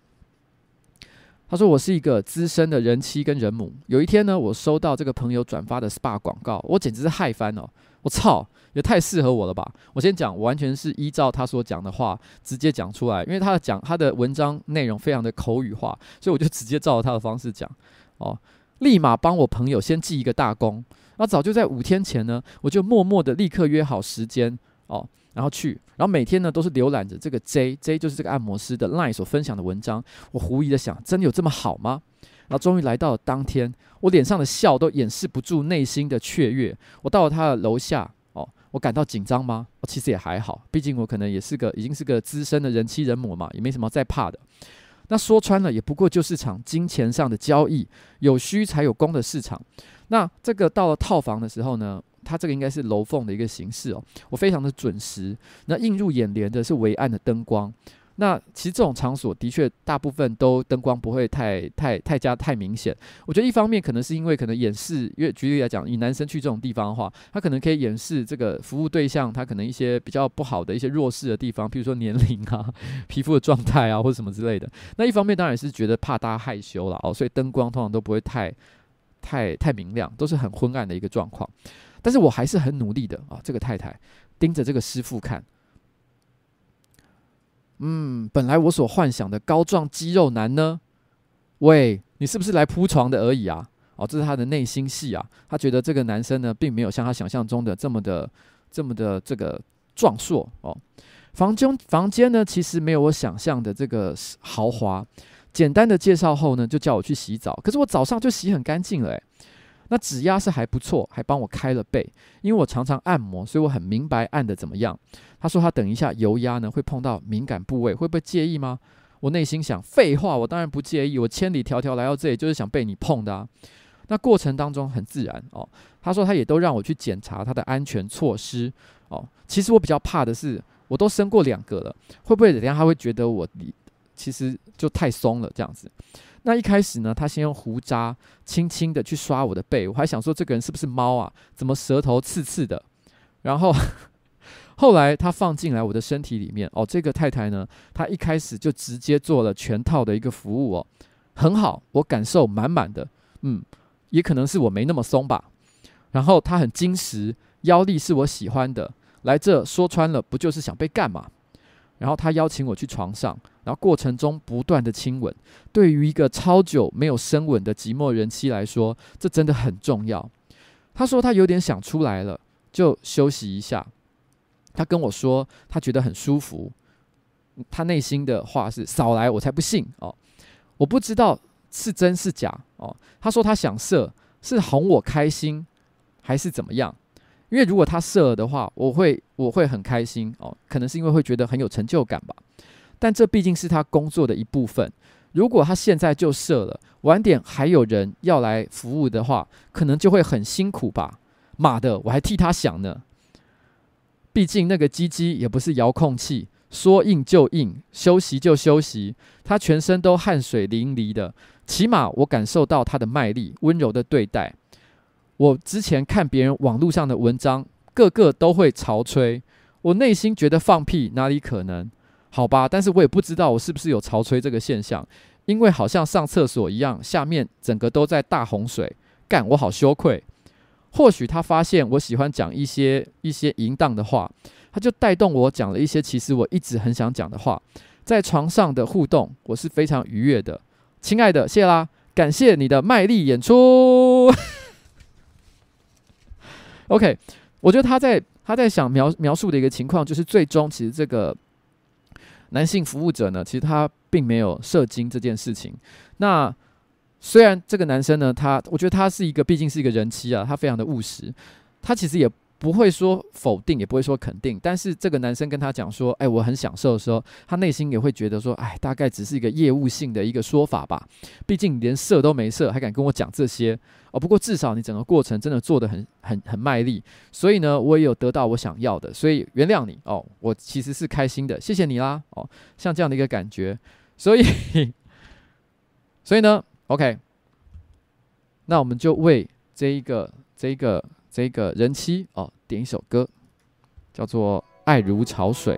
[1.47, 3.71] 他说我是一个资深的人妻跟人母。
[3.87, 7.69] 有一天呢，我收到这个朋友转发的 SPA 广告，我简直是嗨翻了。
[8.01, 9.71] 我操，也太适合我了吧！
[9.93, 17.69] 我先讲，完全是依照他所讲的话直接讲出来，因为他的讲他的文章内容非常的口语化，所以我就直接照着他的方式讲。
[18.17, 18.37] 哦，
[18.79, 20.83] 立马帮我朋友先记一个大功。
[21.17, 24.57] 那早就在五天前呢，我就默默的立刻约好时间。
[24.87, 25.07] 哦。
[25.33, 30.03] 然后去，然后每天呢都是浏览着这个 J J 就是这个按摩师的 Line 所分享的文章。
[30.31, 32.01] 我狐疑的想，真的有这么好吗？
[32.47, 36.77] 然后终于来到了当天，我脸上的笑都掩饰不住内心的雀跃。
[37.01, 39.65] 我到了他的楼下，哦，我感到紧张吗？
[39.79, 44.37] 哦，其实也还好，毕竟我可能也是个已经是个资深的人妻人母嘛，也没什么再怕的。
[45.07, 47.87] 那说穿了，也不过就是场金钱上的交易，
[48.19, 49.59] 有需才有供的市场。
[50.09, 52.01] 那这个到了套房的时候呢？
[52.25, 55.37] 它这个应该是楼凤的一个形式哦，我非常的准时。
[55.67, 57.71] 那映入眼帘的是微暗的灯光。
[58.17, 62.95] 那其实这种场所的确大部分都灯光不会太太太加太明显。
[63.25, 72.73] 我觉得一方面可能是因为可能掩饰，因为举例来讲，以男生去这种地方的话，他可能可以掩饰这个服务对象他可能一些比较不好的一些弱势的地方，比如说年龄啊、
[73.07, 74.65] 皮肤的状态啊或者什么之类的。
[74.95, 78.49] 那一方面当然是觉得怕大家害羞了哦，所以灯光通常都不会太
[79.21, 81.49] 太太明亮，都是很昏暗的一个状况。
[82.05, 83.41] 但是我还是很努力的啊！
[83.43, 83.99] 这个太太
[84.37, 85.43] 盯着这个师傅看，
[87.79, 90.79] 嗯，本来我所幻想的高壮肌肉男呢？
[91.59, 93.67] 喂，你是不是来铺床的而已啊？
[93.95, 95.25] 哦，这是他的内心戏啊！
[95.49, 98.29] 他觉得这个男生呢，并没有像他想象中的这么的、
[98.69, 99.59] 这么的这个
[99.95, 100.77] 壮硕哦。
[101.33, 105.03] 房间房间呢，其实没有我想象的这个豪华。
[105.51, 107.59] 简单的介绍后呢，就叫我去洗澡。
[107.63, 109.23] 可是我早上就洗很干净了，诶。
[109.89, 112.05] 那指压是还不错，还帮我开了背，
[112.41, 114.97] 因为我常常按摩，所以我很明白按得怎么样。
[115.39, 118.79] 他说他等一下油压呢会碰到敏感部位，会不会介意吗？
[119.19, 123.47] 我内心想，废话，我当然不介意，我千里迢迢来到这里就是想被你碰的啊。
[124.07, 125.67] 那过程当中很自然哦。
[126.01, 128.71] 他说他也都让我去检查他的安全措施
[129.07, 129.27] 哦。
[129.47, 133.47] 其实我比较怕的是，我都生过两个了，会不会等下他会觉得我
[134.15, 135.89] 其实就太松了这样子？
[136.47, 141.31] 那一开始呢，他先用胡渣轻轻的去刷我的背，我还想说这个人是不是猫啊？
[141.55, 142.81] 怎么舌头刺刺的？
[143.41, 143.73] 然后
[144.77, 150.87] 后来他放进来我的身体里面，哦，这个太太呢，她一开始就直接做了全套的一个服务哦，
[151.33, 153.07] 很好，我感受满满的，
[153.41, 153.63] 嗯，
[154.11, 155.45] 也可能是我没那么松吧。
[156.11, 161.27] 然后他很精实，腰力是我喜欢的，来这说穿了不就是想被干嘛？
[161.97, 163.37] 然后他邀请我去床上。
[163.63, 165.33] 然后过程中不断的亲吻，
[165.71, 170.29] 对于一个超久没有深吻的寂寞人妻来说，这真的很重要。
[170.93, 172.39] 他说他有点想出来了，
[172.71, 173.85] 就休息一下。
[174.73, 176.71] 他跟我说他觉得很舒服。
[177.71, 180.13] 他内心的话是少来，我才不信哦。
[180.77, 181.39] 我不知道
[181.71, 182.95] 是真是假哦。
[183.19, 185.65] 他说他想射，是哄我开心，
[186.21, 186.93] 还是怎么样？
[187.55, 190.53] 因为如果他射了的话，我会我会很开心哦。
[190.67, 192.35] 可能是因为会觉得很有成就感吧。
[192.99, 194.91] 但这毕竟是他工作的一部分。
[195.31, 201.17] 如果他现在就射了，晚点还有人要来服务的话，可能就会很辛苦吧。
[201.55, 203.03] 妈的，我还替他想呢。
[204.33, 209.15] 毕竟那个鸡鸡也不是遥控器，说硬就硬，休息就休息。
[209.45, 211.33] 他全身都汗水淋漓的，
[211.65, 214.53] 起码我感受到他的卖力，温柔的对待。
[215.37, 219.41] 我之前看别人网络上的文章，个个都会潮吹，
[219.81, 221.89] 我内心觉得放屁，哪里可能？
[222.29, 225.05] 好吧，但是我也不知道我是不是有潮吹这个现象，
[225.45, 228.95] 因为好像上厕所一样，下面整个都在大洪水，
[229.27, 230.23] 干我好羞愧。
[230.91, 234.31] 或许他发现我喜欢讲一些一些淫荡的话，
[234.71, 237.61] 他就带动我讲了一些其实我一直很想讲的话，
[238.03, 240.59] 在床上的互动我是非常愉悦的。
[241.01, 244.31] 亲爱的，谢啦，感谢你的卖力演出。
[246.87, 247.17] OK，
[247.61, 251.35] 我觉得他在他在想描描述的一个情况，就是最终其实这个。
[252.49, 255.73] 男性服务者呢，其实他并没有射精这件事情。
[256.17, 256.53] 那
[257.19, 261.33] 虽然这个男生呢，他我觉得他是一个，毕竟是一个人妻啊，他非常的务实，
[261.81, 262.29] 他其实也。
[262.57, 271.05] 不会说否定，也不会说肯定，但是这个男生跟他讲说：“哎，我很享受的时候，他内心也会觉得说：哎，大概只是一个业务性的一个说法吧。
[271.45, 273.77] 毕竟连射都没射，还敢跟我讲这些
[274.11, 274.19] 哦。
[274.19, 280.25] 不过至少你整个过程真的做得很很很卖力，所以呢，我也有得到我想要的，所以原谅你哦。
[280.39, 282.49] 我其实是开心的，谢谢你啦哦。
[282.77, 283.77] 像这样的一个感觉，
[284.15, 284.41] 所以
[286.23, 287.17] 所以呢，OK，
[288.65, 291.03] 那我们就为这一个这一个
[291.35, 293.27] 这个人妻哦。”点一首歌，
[294.13, 295.75] 叫做《爱如潮水》。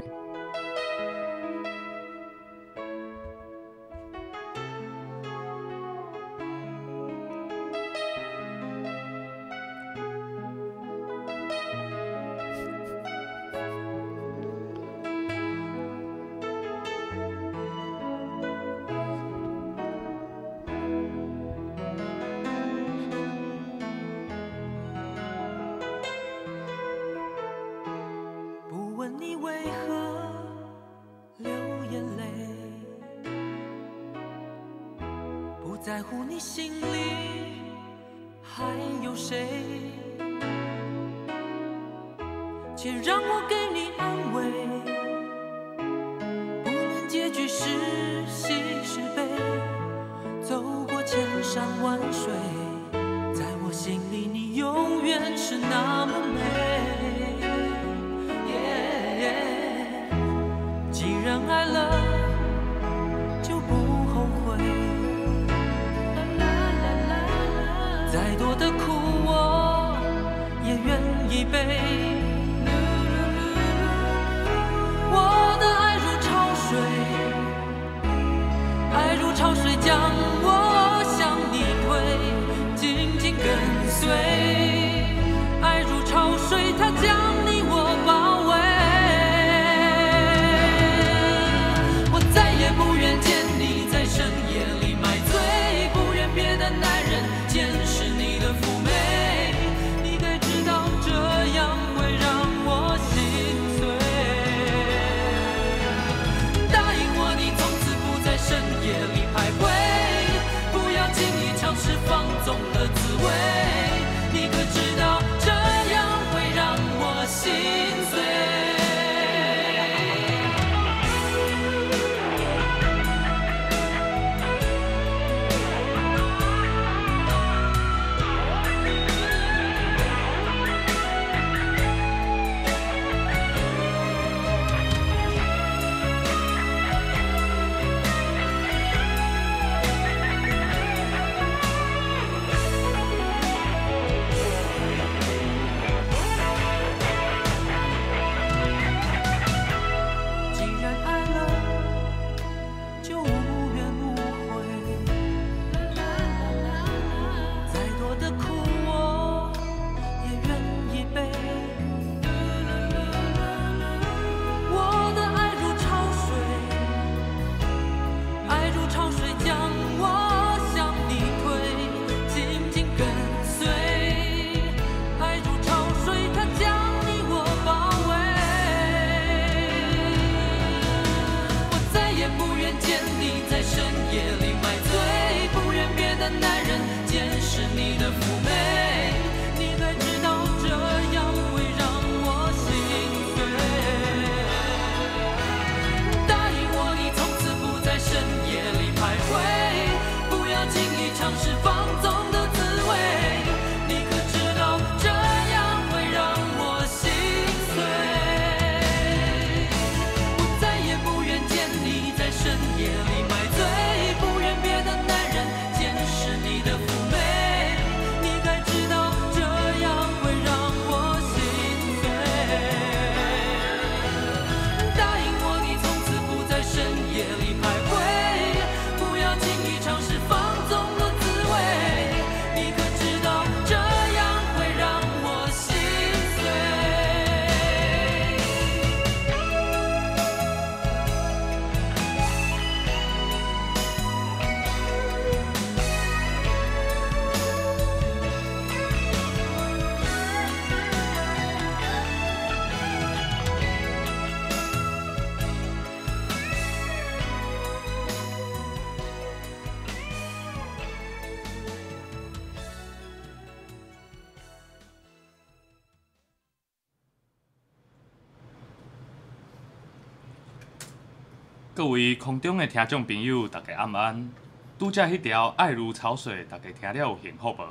[271.88, 274.30] 各位空中的听众朋友，大家晚安。
[274.78, 277.64] 拄则迄条《爱如潮水》，大家听了有幸福无？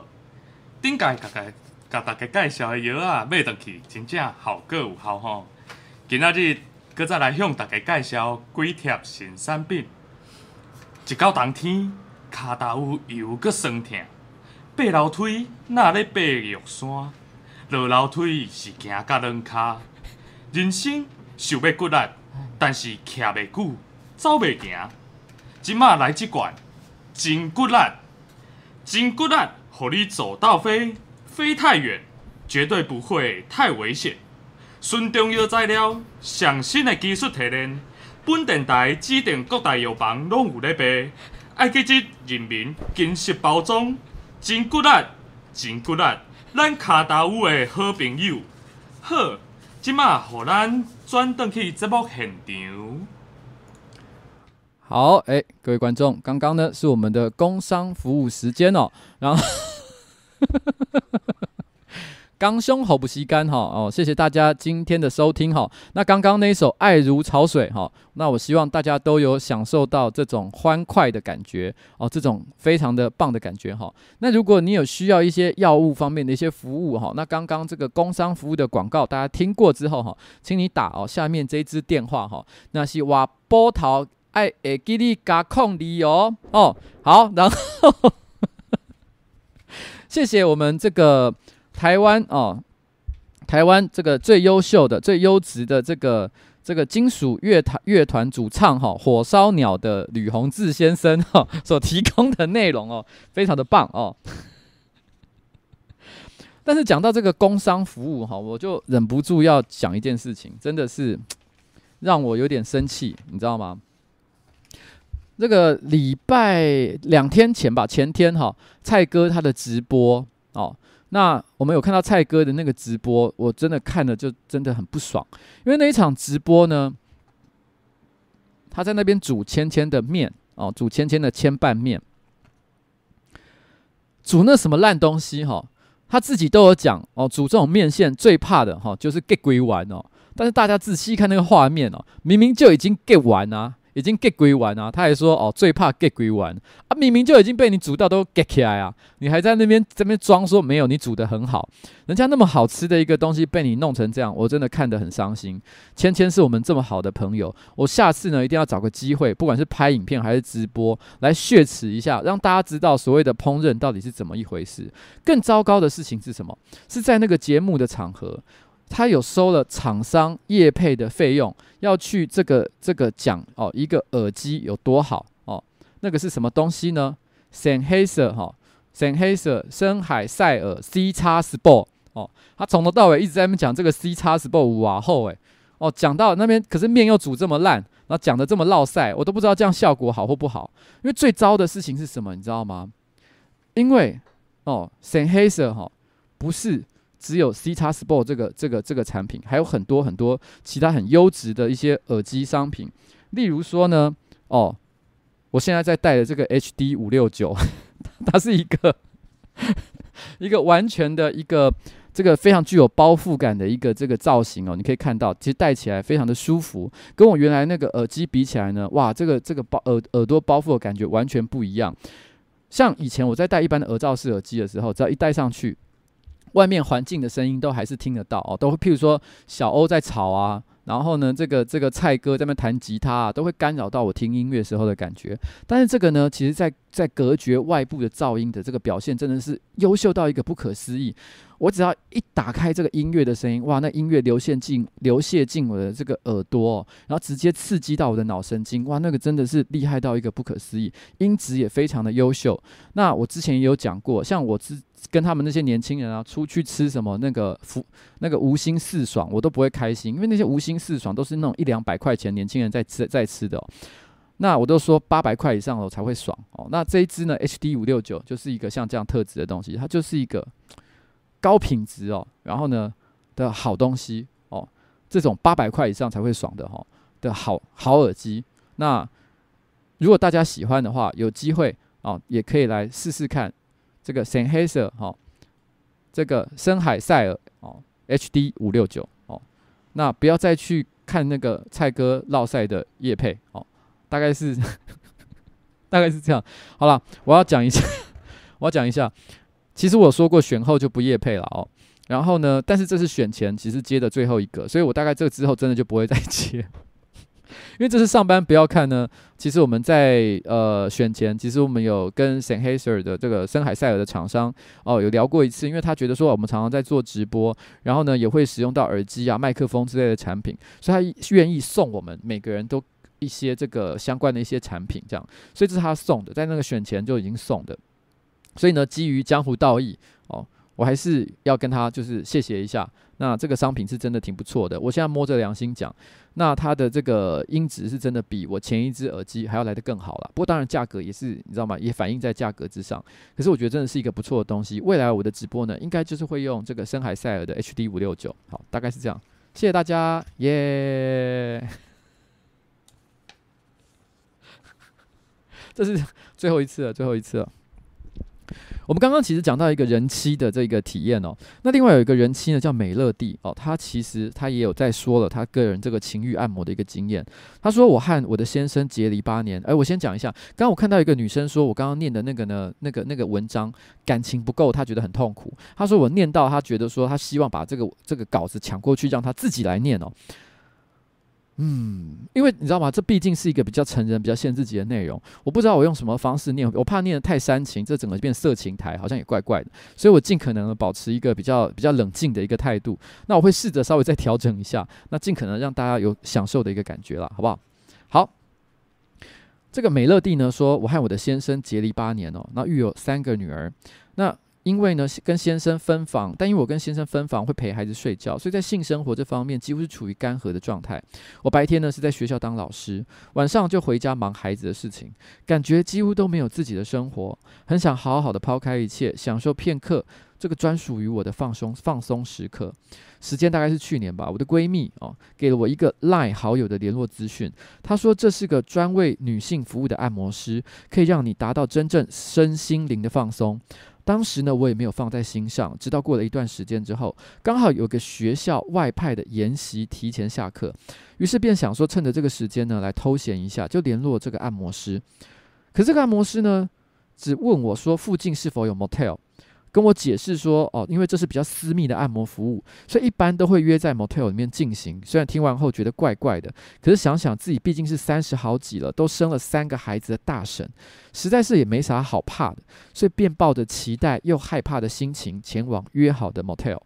[0.81, 1.45] 顶届大家
[1.91, 5.47] 甲大家介绍的药啊，买转去真正效果有效吼。
[6.09, 6.57] 今仔日
[6.95, 9.87] 搁再来向大家介绍几贴新产品。
[11.07, 11.93] 一到冬天，
[12.33, 13.99] 骹踏有又搁酸痛，
[14.79, 17.12] 爬楼梯若咧爬玉山，
[17.69, 19.77] 落楼梯是行甲软骹。
[20.55, 21.05] 人生
[21.37, 21.99] 想要骨力，
[22.59, 23.77] 但是徛袂久。
[24.17, 24.89] 走袂行，
[25.61, 26.55] 即马来即罐
[27.12, 27.75] 真骨力，
[28.85, 29.35] 真骨力，
[29.71, 30.95] 互你走到飞，
[31.27, 32.01] 飞太远，
[32.49, 34.17] 绝对不会太危险。
[34.81, 37.81] 纯中药材料，上新的技术提炼，
[38.25, 41.11] 本电台指定各大药房拢有咧卖。
[41.57, 43.97] 爱记得人民金色包装，
[44.41, 44.89] 真骨力，
[45.53, 46.03] 真骨力，
[46.55, 48.41] 咱卡达乌的好朋友。
[49.01, 49.39] 好，
[49.81, 53.07] 即马互咱转转去节目现场。
[54.89, 59.45] 好，哎，各位观众，刚刚呢是我们的工商服务时间哦，然后
[62.39, 65.68] 刚胸口不吸干哈哦，谢谢大家今天的收听哈。
[65.95, 73.93] 那刚刚那一首《爱如潮水》哈，那我希望大家都有享受到这种欢快的感觉哦，这种非常的棒的感觉哈。
[74.20, 84.07] 那如果你有需要一些药物方面的一些服务哈，那刚刚这个工商服务的广告大家听过之后哈，请你打哦下面这一支电话哈，那是挖波涛。
[84.37, 88.12] 哎，会记你加控你哦哦，好，然后
[90.11, 91.34] 谢谢我们这个
[91.72, 92.62] 台湾哦，
[93.47, 96.30] 台湾这个最优秀的、最优质的这个
[96.62, 104.14] 这个金属乐团乐团主唱哈，火烧鸟的吕宏志先生哈所提供的内容哦，非常的棒哦。
[106.62, 111.18] 但是讲到这个工商服务哈，我就忍不住要讲一件事情，真的是
[112.01, 113.78] 让我有点生气，你知道吗？
[115.39, 116.64] 这个礼拜
[117.03, 120.74] 两天前吧，前天哈，蔡哥他的直播哦，
[121.11, 125.24] 那我们有看到蔡哥的那个直播，我真的看了就真的很不爽，
[125.64, 126.91] 因为那一场直播呢，
[128.70, 132.01] 他在那边煮千千的面哦，煮千千的千拌面，
[134.22, 135.62] 煮那什么烂东西哈，
[136.09, 140.03] 他自己都有讲哦，煮这种面线最怕的哈就是 get 归完哦，
[140.34, 143.74] 但是大家仔细看那个画面哦，明明就已经 get 完啊。
[143.97, 144.91] 已经 get 归完啊！
[144.91, 146.55] 他还说哦，最怕 get 归完
[146.89, 146.95] 啊！
[146.99, 148.95] 明明就已经被你煮到都 get 起来啊！
[149.21, 151.67] 你还在那边这边装说没有，你煮得很好，
[152.05, 155.59] 人家那么好吃的一个东西被你弄成这样，我真的看得很伤心。
[155.97, 164.93] 芊芊是我们这么好的朋友，我下次呢一定要找个机会，不管是拍影片还是直播，来血耻一下，让大家知道所谓的烹饪到底是怎么一回事。
[165.25, 166.59] 更糟糕的事情是什么？
[166.87, 168.39] 是在那个节目的场合。
[168.89, 175.62] 他有收了厂商业配的费用，要去这个这个讲哦，一个耳机有多好哦，
[176.01, 177.16] 那个是什么东西呢
[177.53, 178.55] ？Sennheiser 哈
[178.97, 185.37] ，Sennheiser 深海赛尔 C 叉 Sport 哦，他从头到尾一直在那边讲这个 C 叉 Sport 哇后诶
[185.78, 187.74] 哦，讲到那边可是面又煮这么烂，
[188.07, 190.70] 然后讲得这么落赛，我都不知道这样效果好或不好。
[191.03, 192.89] 因为最糟的事情是什么，你知道吗？
[193.74, 194.18] 因为
[194.64, 195.91] 哦，Sennheiser 哈
[196.39, 196.84] 不是。
[197.27, 202.89] 只有 C 叉 Sport 这个这个这个产品，还有很多很多其他很优质的一些耳机商品。
[203.31, 204.14] 例如说呢，
[204.47, 204.77] 哦，
[205.51, 207.53] 我现在在戴的这个 HD 五六九，
[208.27, 208.95] 它是一个
[210.39, 211.74] 一个完全的一个
[212.14, 214.77] 这个非常具有包覆感的一个这个造型哦。
[214.77, 221.93] 你可以看到，其实戴起来非常的舒服，跟我原来那个耳机比起来呢，哇，这个这个包耳耳朵包覆的感觉完全不一样。
[222.70, 225.77] 像以前我在戴一般的耳罩式耳机的时候，只要一戴上去。
[226.57, 235.39] 外面环境的声音都还是听得到哦，都会譬如说小欧在吵啊，然后呢，这个这个蔡哥在那弹吉他啊，都会干扰到我听音乐时候的感觉。
[235.67, 241.15] 但是这个呢，其实在在隔绝外部的噪音的这个表现，真的是优秀到一个不可思议。
[241.59, 252.63] 我只要一打开这个音乐的声音，哇，那音乐流线进流泻进我的这个耳朵，然后直接刺激到我的脑神经，哇，那个真的是厉害到一个不可思议，音质也非常的优秀。
[252.93, 254.81] 那我之前也有讲过，像我之。
[255.11, 257.85] 跟他们那些年轻人啊，出去吃什么那个福
[258.19, 263.69] 那个无心四爽，我都不会开心，因为那些无心四爽都是那种一两百块钱年轻人在吃在吃的哦。
[264.39, 266.69] 那我都说八百块以上我才会爽哦。
[266.71, 270.47] 那这一支呢，HD 五六九就是一个像这样特质的东西，它就是一个
[271.41, 272.93] 高品质哦，然后呢
[273.35, 274.69] 的好东西哦，
[275.09, 276.87] 这种八百块以上才会爽的、哦、
[277.21, 278.45] 的好好耳机。
[278.77, 279.09] 那
[279.99, 283.53] 如果大家喜欢的话，有机会哦，也可以来试试看。
[284.07, 285.13] 这个 s e n h e s e r 哈，
[286.13, 289.43] 这个深海赛尔哦，HD 五六九哦，
[289.95, 293.67] 那不要再去看那个蔡哥绕赛的叶配哦，
[294.09, 294.57] 大概是
[295.91, 296.41] 大概是这样。
[296.79, 297.85] 好了，我要讲一下，
[298.61, 299.13] 我要讲一下。
[299.75, 301.67] 其实我说过选后就不叶配了哦。
[302.07, 306.65] 然后呢，但是这是选前，其实接的最后一个，所以我大概这之后真的就不会再接。
[307.79, 309.09] 因为这是上班不要看呢。
[309.39, 314.53] 其实我们在呃选前，其实我们有跟 Sennheiser 的这个森海塞尔的厂商
[314.85, 322.83] 哦有聊过一次，因为他觉得说我们常常在做直播，然后呢也会使用到耳机啊、麦克风之类的产品，所以他愿意送我们每个人都
[323.19, 327.79] 一些这个相关的一些产品，这样，所以这是他送的，在那个选前就已经送的。
[328.57, 332.89] 所以呢，基于江湖道义哦，我还是要跟他就是谢谢一下。
[333.19, 335.95] 那这个商品是真的挺不错的，我现在摸着良心讲，
[336.35, 340.31] 那它的这个音质是真的比我前一只耳机还要来得更好了。
[340.35, 341.79] 不过当然价格也是你知道吗？
[341.79, 343.03] 也反映在价格之上。
[343.35, 344.81] 可是我觉得真的是一个不错的东西。
[344.81, 348.35] 未来我的直播呢，应该就是会用这个深海塞尔的 HD 五六九。
[348.49, 349.21] 好，大概是这样。
[349.55, 351.67] 谢谢大家，耶、
[355.73, 355.99] 这是
[356.37, 357.53] 最后一次了，最后一次了。
[358.87, 367.24] 我们刚刚其实讲到一个人妻的这个体验哦，那另外有一个人妻呢，叫美乐蒂哦，他其实他也有在说了他个人这个情欲按摩的一个经验。
[367.61, 373.72] 他说：“我和我的先生结离八年。”哎，我先讲一下，刚刚我看到一个女生说，我刚刚念的那个呢，那个那个文章
[374.05, 375.53] 感情不够，她觉得很痛苦。
[375.76, 380.12] 她说我念到，她觉得说她希望把这个这个稿子抢过去，让她自己来念哦。
[381.59, 382.91] 嗯，因为你知道吗？
[382.91, 385.21] 这毕竟是一个比较成人、比较限制级的内容。
[385.43, 389.71] 我不知道我用什么方式念，我怕念得太煽情，这整个变色情台，好像也怪怪的。
[389.97, 392.99] 所以我尽可能的保持一个比较比较冷静的一个态度。
[393.27, 397.59] 那我会试着稍微再调整一下，那尽可能让大家有享受的一个感觉啦，好不好？
[398.09, 398.31] 好，
[399.73, 403.73] 这个美乐蒂呢说，我和我的先生结离八年哦，那育有三个女儿，
[404.67, 411.01] 因为呢，跟先生分房，但因为我跟先生分房会陪孩子睡觉，所以在性生活这方面几乎是处于干涸的状态。
[411.45, 415.12] 我白天呢是在学校当老师，晚上就回家忙孩子的事情，
[415.47, 417.39] 感觉几乎都没有自己的生活。
[417.67, 420.05] 很想好好的抛开一切，享受片刻
[420.37, 422.75] 这个专属于我的放松放松时刻。
[423.21, 424.29] 时间大概是去年吧。
[424.29, 427.49] 我的闺蜜哦给了我一个 LINE 好友的联络资讯，
[427.85, 430.61] 她说这是个专为女性服务的按摩师，
[430.91, 433.61] 可以让你达到真正身心灵的放松。
[434.07, 435.77] 当时呢，我也没有放在心上。
[435.81, 440.73] 直到过了一段时间之后，刚好有个学校外派的研习提前下课，
[441.19, 445.03] 于是便想说，趁着这个时间呢，来偷闲一下，就联络这个按摩师。
[445.73, 446.71] 可这个按摩师呢，
[447.17, 449.19] 只问我说附近是否有 motel。
[449.77, 454.99] 跟我解释说，哦，因为这是比较私密的按摩服务，所以一般都会约在 motel 里面进行。
[455.05, 456.51] 虽然听完后觉得怪怪的，
[456.81, 460.66] 可是想想自己毕竟是三十好几了，都生了三个孩子的大婶，
[461.12, 462.62] 实在是也没啥好怕的，
[462.95, 466.81] 所以便抱着期待又害怕的心情前往约好的 motel。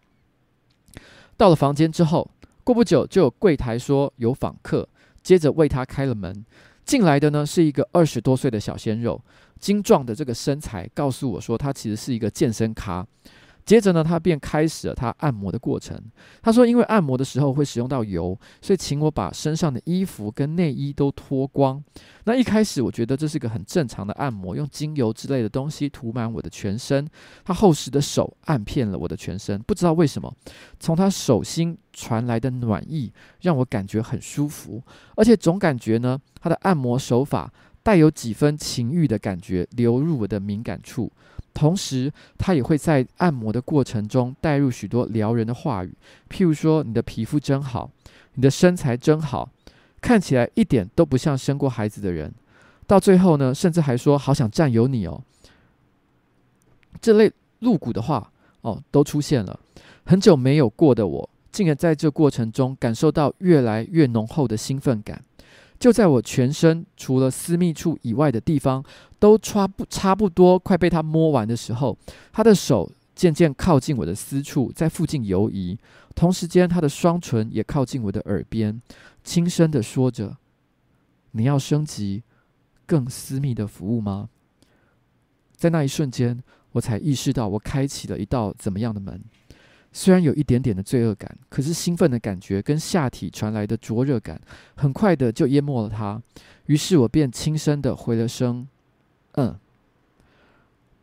[1.37, 2.29] 到了房间之后，
[2.65, 4.89] 过不久就有柜台说有访客，
[5.23, 6.45] 接着为他开了门。
[6.85, 9.23] 进来的呢是一个二十多岁的小鲜肉。
[9.61, 13.07] 精壮的这个身材告诉我说，他其实是一个健身咖。
[13.67, 15.97] 接着呢，他便开始了他按摩的过程。
[16.43, 21.81] 他说，因为按摩的时候会使用到油，所以请我把身上的衣服跟内衣都脱光。
[22.25, 27.07] 那一开始我觉得这是个很正常的按摩，用精油之类的东西涂满我的全身。
[27.45, 30.35] 他厚实的手按遍了我的全身，不知道为什么，
[30.81, 34.83] 从他手心传来的暖意让我感觉很舒服，
[35.15, 37.53] 而且总感觉呢，他的按摩手法。
[37.91, 41.11] 带有几分情欲的感觉流入我的敏感处，
[41.53, 45.93] 同时他也会在按摩的过程中带入许多撩人的话语，
[46.29, 47.91] 譬如说：“你的皮肤真好，
[48.35, 49.51] 你的身材真好，
[50.01, 52.33] 看起来一点都不像生过孩子的人。”
[52.87, 55.21] 到最后呢，甚至还说：“好想占有你哦。”
[57.03, 58.31] 这类露骨的话
[58.61, 59.59] 哦，都出现了。
[60.05, 65.21] 很久没有过的我，竟然在这过程中感受到越来越浓厚的兴奋感。
[65.81, 68.85] 就在我全身除了私密处以外的地方
[69.19, 71.97] 都差不差不多快被他摸完的时候，
[72.33, 75.79] 他的手渐渐靠近我的私处，在附近游移。
[76.15, 78.81] 同时间，他的双唇也靠近我的耳边，
[79.25, 80.37] 轻声地说着
[81.33, 82.23] ：“你要升级
[82.85, 84.29] 更私密的服务吗？”
[85.57, 89.19] 在那一瞬间，我才意识到我开启了一道怎么样的门。
[89.93, 94.41] 虽然有一点点的罪恶感，可是兴奋的感觉跟下体传来的灼热感，
[94.77, 96.21] 很快的就淹没了它。
[96.67, 98.67] 于是我便轻声的回了声
[99.35, 99.59] “嗯”。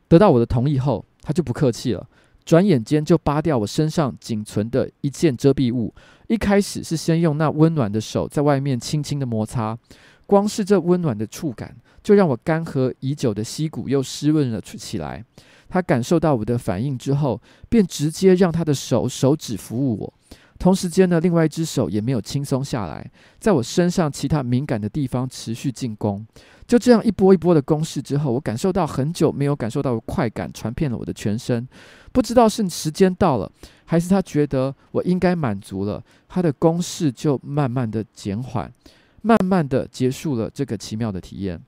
[0.07, 2.07] 得到我的同意后，他就不客气了，
[2.45, 5.93] 转眼间就扒掉我身上仅存的一件遮蔽物。
[6.27, 9.77] 一开始是先用那温暖的手在外面轻轻的摩擦，
[10.25, 15.25] 光是这温暖的触感，就让我干涸已久的溪谷又湿润了起来。
[15.70, 20.13] 他感受到我的反应之后，便直接让他的手手指服务我。
[20.59, 23.07] 同时间呢，另外一只手也没有轻松下来，
[23.39, 26.26] 在我身上其他敏感的地方持续进攻。
[26.65, 31.65] 就这样一波一波的攻势之后，我感受到很久没有感受到的快感传遍了我的全身。
[32.11, 33.49] 不知道是时间到了，
[33.86, 38.70] 还是他觉得我应该满足了，他的攻势就慢慢的减缓，
[39.22, 41.61] 慢慢的结束了这个奇妙的体验。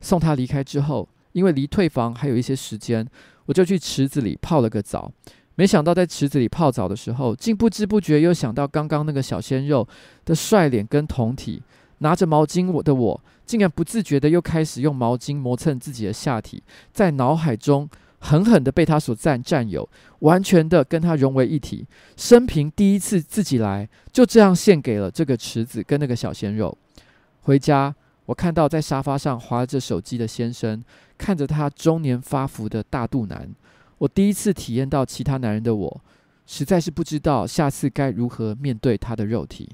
[0.00, 3.06] 送他离开之后，因为离退房还有一些时间，
[3.46, 5.10] 我就去池子里泡了个澡。
[5.56, 9.86] 没想到在池子里泡澡的时候，竟不知不觉又想到刚刚那个小鲜肉
[10.24, 11.62] 的帅脸跟胴体。
[11.98, 16.62] 拿着毛巾我的我，竟然不自觉的又开始用毛巾磨蹭自己的下体，
[16.94, 17.86] 在脑海中
[18.20, 19.86] 狠狠的被他所占占有，
[20.20, 21.86] 完全的跟他融为一体。
[22.16, 26.74] 生平第一次自己来，就这样献给了这个池子跟那个小鲜肉。
[27.42, 27.94] 回家。
[28.26, 30.80] 我看到在沙发上划着手机的先生，
[31.18, 33.52] 看着他中年发福的大肚腩，
[33.98, 36.00] 我第一次体验到其他男人的我，
[36.46, 39.68] 实在是不知道下次该如何面对他的肉体。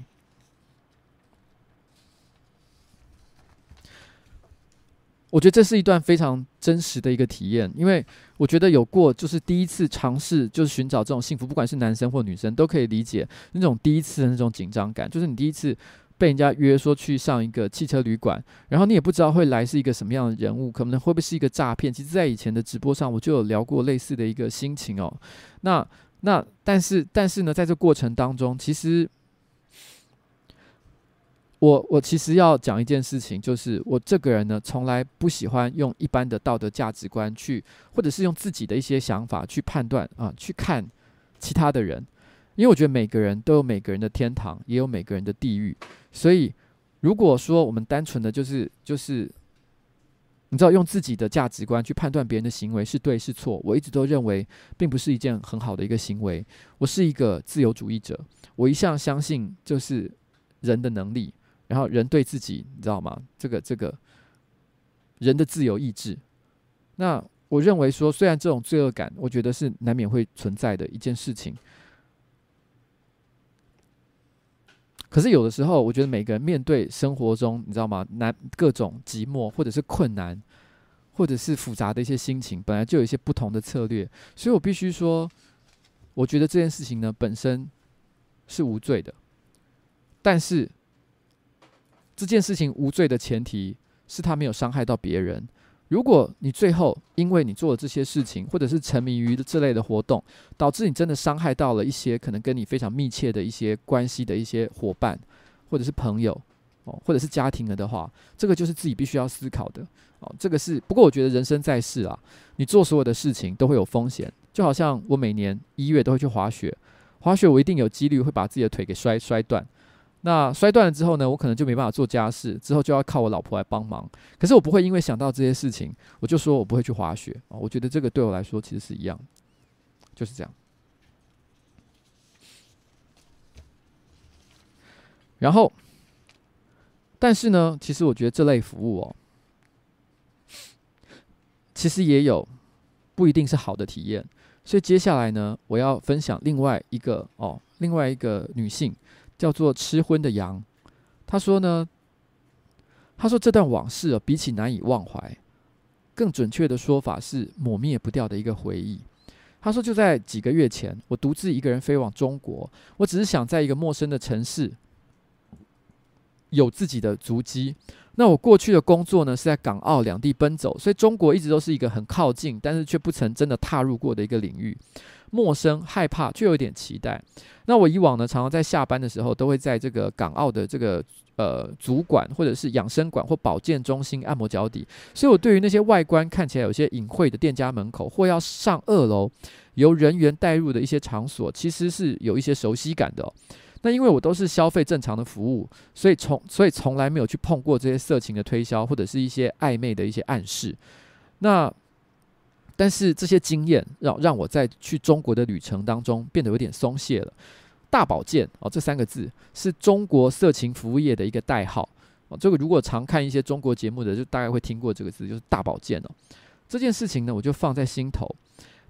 [5.29, 8.03] 我觉得这是一段非常真实的一个体验，因为
[8.37, 15.77] 我觉得有过就是第一次尝试，就是寻找这种幸福，不管是男生或女生都可以理解那种第一次的那种紧张感，就是你第一次。
[16.17, 21.93] 被人家约说去上一个汽车旅馆，然后你也不知道会来是一个什么样的人物，可能会不会是一个诈骗？
[21.93, 25.15] 其实，在以前的直播上，我就有聊过类似的一个心情哦。
[25.61, 25.87] 那
[26.21, 29.07] 那但是但是呢，在这过程当中，其实
[31.59, 37.63] 我我其实要讲一件事情，就是我这个人呢，从来不喜欢用一般的道德价值观去，
[37.93, 40.83] 或者是用自己的一些想法去判断啊，去看
[41.37, 42.03] 其他的人。
[42.57, 45.77] 因为我觉得每个人都有每个人的天堂，也有每个人的地狱，
[46.11, 46.51] 所以
[47.01, 49.31] 如果说我们单纯的就是就是，
[50.49, 54.45] 你知道用自己的价值观去判断别人的行为是对是错，我一直都认为
[54.75, 56.43] 并不是一件很好的一个行为。
[56.79, 58.19] 我是一个自由主义者，
[58.55, 60.11] 我一向相信就是
[60.61, 61.31] 人的能力，
[61.67, 63.21] 然后人对自己，你知道吗？
[63.37, 63.95] 这个这个
[65.19, 66.17] 人的自由意志。
[66.95, 71.55] 那我认为说，虽然这种罪恶感，我觉得是难免会存在的一件事情。
[75.09, 78.05] 可是有的时候，我觉得每个人面对生活中，你知道吗？
[78.11, 80.41] 难各种寂寞，或者是困难，
[81.13, 84.09] 或者是复杂的一些心情，本来就有一些不同的策略。
[84.35, 85.29] 所以我必须说，
[86.13, 87.69] 我觉得这件事情呢，本身
[88.47, 89.13] 是无罪的。
[90.21, 90.69] 但是
[92.15, 93.77] 这件事情无罪的前提
[94.07, 95.47] 是他没有伤害到别人。
[95.89, 100.21] 如果你最后因为你做了这些事情，或者是沉迷于这类的活动，
[100.57, 105.17] 导致你真的伤害到了一些可能跟你非常密切的一些关系的一些伙伴，
[105.69, 106.39] 或者是朋友，
[106.83, 109.85] 哦，或者是家庭了的话，这个就是自己必须要思考的。
[110.19, 110.81] 哦，这个是。
[110.87, 112.17] 不过我觉得人生在世啊，
[112.55, 114.31] 你做所有的事情都会有风险。
[114.51, 116.75] 就好像我每年一月都会去滑雪，
[117.19, 119.65] 滑雪我一定有几率会把自己的腿给摔摔断。
[120.27, 124.05] 那摔断了之后呢，我可能就没办法做家事，之后就要靠我老婆来帮忙。
[124.37, 127.57] 可是我不会因为想到这些事情，我就说我不会去滑雪哦。
[127.57, 129.17] 我觉得这个对我来说其实是一样，
[130.13, 130.53] 就是这样。
[135.39, 135.71] 然后，
[137.17, 139.15] 但是呢，其实我觉得这类服务哦，
[141.73, 142.45] 其实也有
[143.15, 144.25] 不一定是好的体验。
[144.65, 148.93] 所以接下来呢，我要分享另外一个哦，另外一个女性。
[149.37, 150.63] 叫做吃荤的羊，
[151.25, 151.87] 他说呢，
[153.15, 155.37] 他说这段往事啊，比起难以忘怀，
[156.15, 158.99] 更准确的说法是抹灭不掉的一个回忆。
[159.59, 164.71] 他说就在几个月前，我独自一个人飞往中国，我只是想在一个陌生的城市
[166.51, 167.75] 有自己的足迹。
[168.15, 174.75] 那我过去的工作呢，是在港澳两地奔走，所以中国一直都是一个很靠近，但是却不曾真的踏入过的一个领域。
[175.31, 177.21] 陌生、害怕，却有点期待。
[177.65, 181.03] 那我以往呢，常常在下班的时候，都会在这个港澳的这个
[181.35, 184.87] 呃足馆，或者是养生馆或保健中心按摩脚底。
[185.13, 189.29] 所以我对于那些外观看起来有些隐晦的店家门口，或要上二楼
[189.73, 193.33] 由人员带入的一些场所，其实是有一些熟悉感的。
[193.83, 200.75] 那因为我都是消费正常的服务，所以从所以从来没有去碰过这些色情的推销，或者是一些暧昧的一些暗示。
[201.39, 201.71] 那
[202.77, 207.33] 但是这些经验让让我在去中国的旅程当中变得有点松懈了。
[207.89, 211.87] 大保健哦，这三个字是中国色情服务业的一个代号
[212.27, 212.37] 哦。
[212.39, 216.11] 这个如果常看一些中国节目的，就大概会听过这个字，就是大保健哦。
[216.69, 218.27] 这件事情呢，我就放在心头。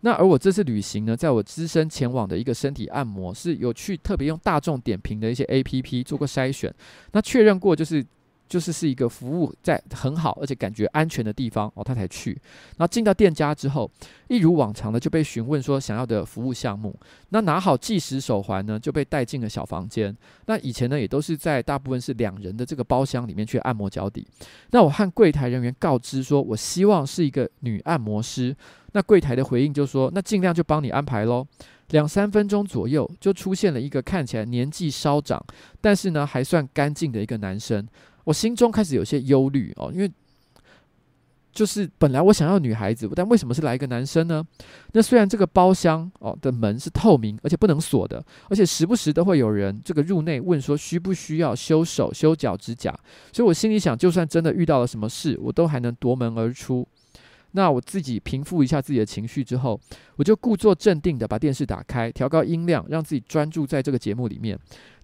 [0.01, 6.73] 那而我这次旅行呢，在我只身前往的一个身体按摩，是有去特别用大众点评的一些 APP 做过筛选，
[7.13, 8.03] 那确认过就是
[8.47, 12.31] 就是是一个服务在很好而且感觉安全的地方哦，他才去。
[12.77, 13.89] 然后进到店家之后，
[14.27, 16.97] 一如往常的就被询问说想要的服务项目。
[17.29, 20.15] 那拿好计时手环呢，就被带进了小房间。
[20.45, 24.25] 那以前呢，也都是在大部分是两人的这个包厢里面去按摩脚底。
[24.71, 28.55] 那我和柜台人员告知说，我希望是一个女按摩师。
[28.93, 31.45] 那柜台的回应就说，那尽量就帮你安排喽。
[31.89, 35.41] 两三分钟左右，就出现了一个看起来年纪稍长，
[35.79, 37.87] 但是呢还算干净的一个男生。
[38.27, 40.11] 我心中开始有些忧虑哦，因为
[41.53, 44.45] 就是本来我想要女孩子，但为什么是来一个男生呢？
[44.91, 52.93] 那虽然这个包厢哦的门是透明，而且不能锁的，而且时不时都会有人这个入内问说需不需要修手、修脚指甲，
[53.31, 56.85] 所以我心里想，就算真的遇到了什么事，我都还能夺门而出。
[57.57, 59.79] 那我自己平复一下自己的情绪之后，
[60.15, 64.55] 我就故作镇定的把电视打开，调高音量，让自己专注在这个节目里面。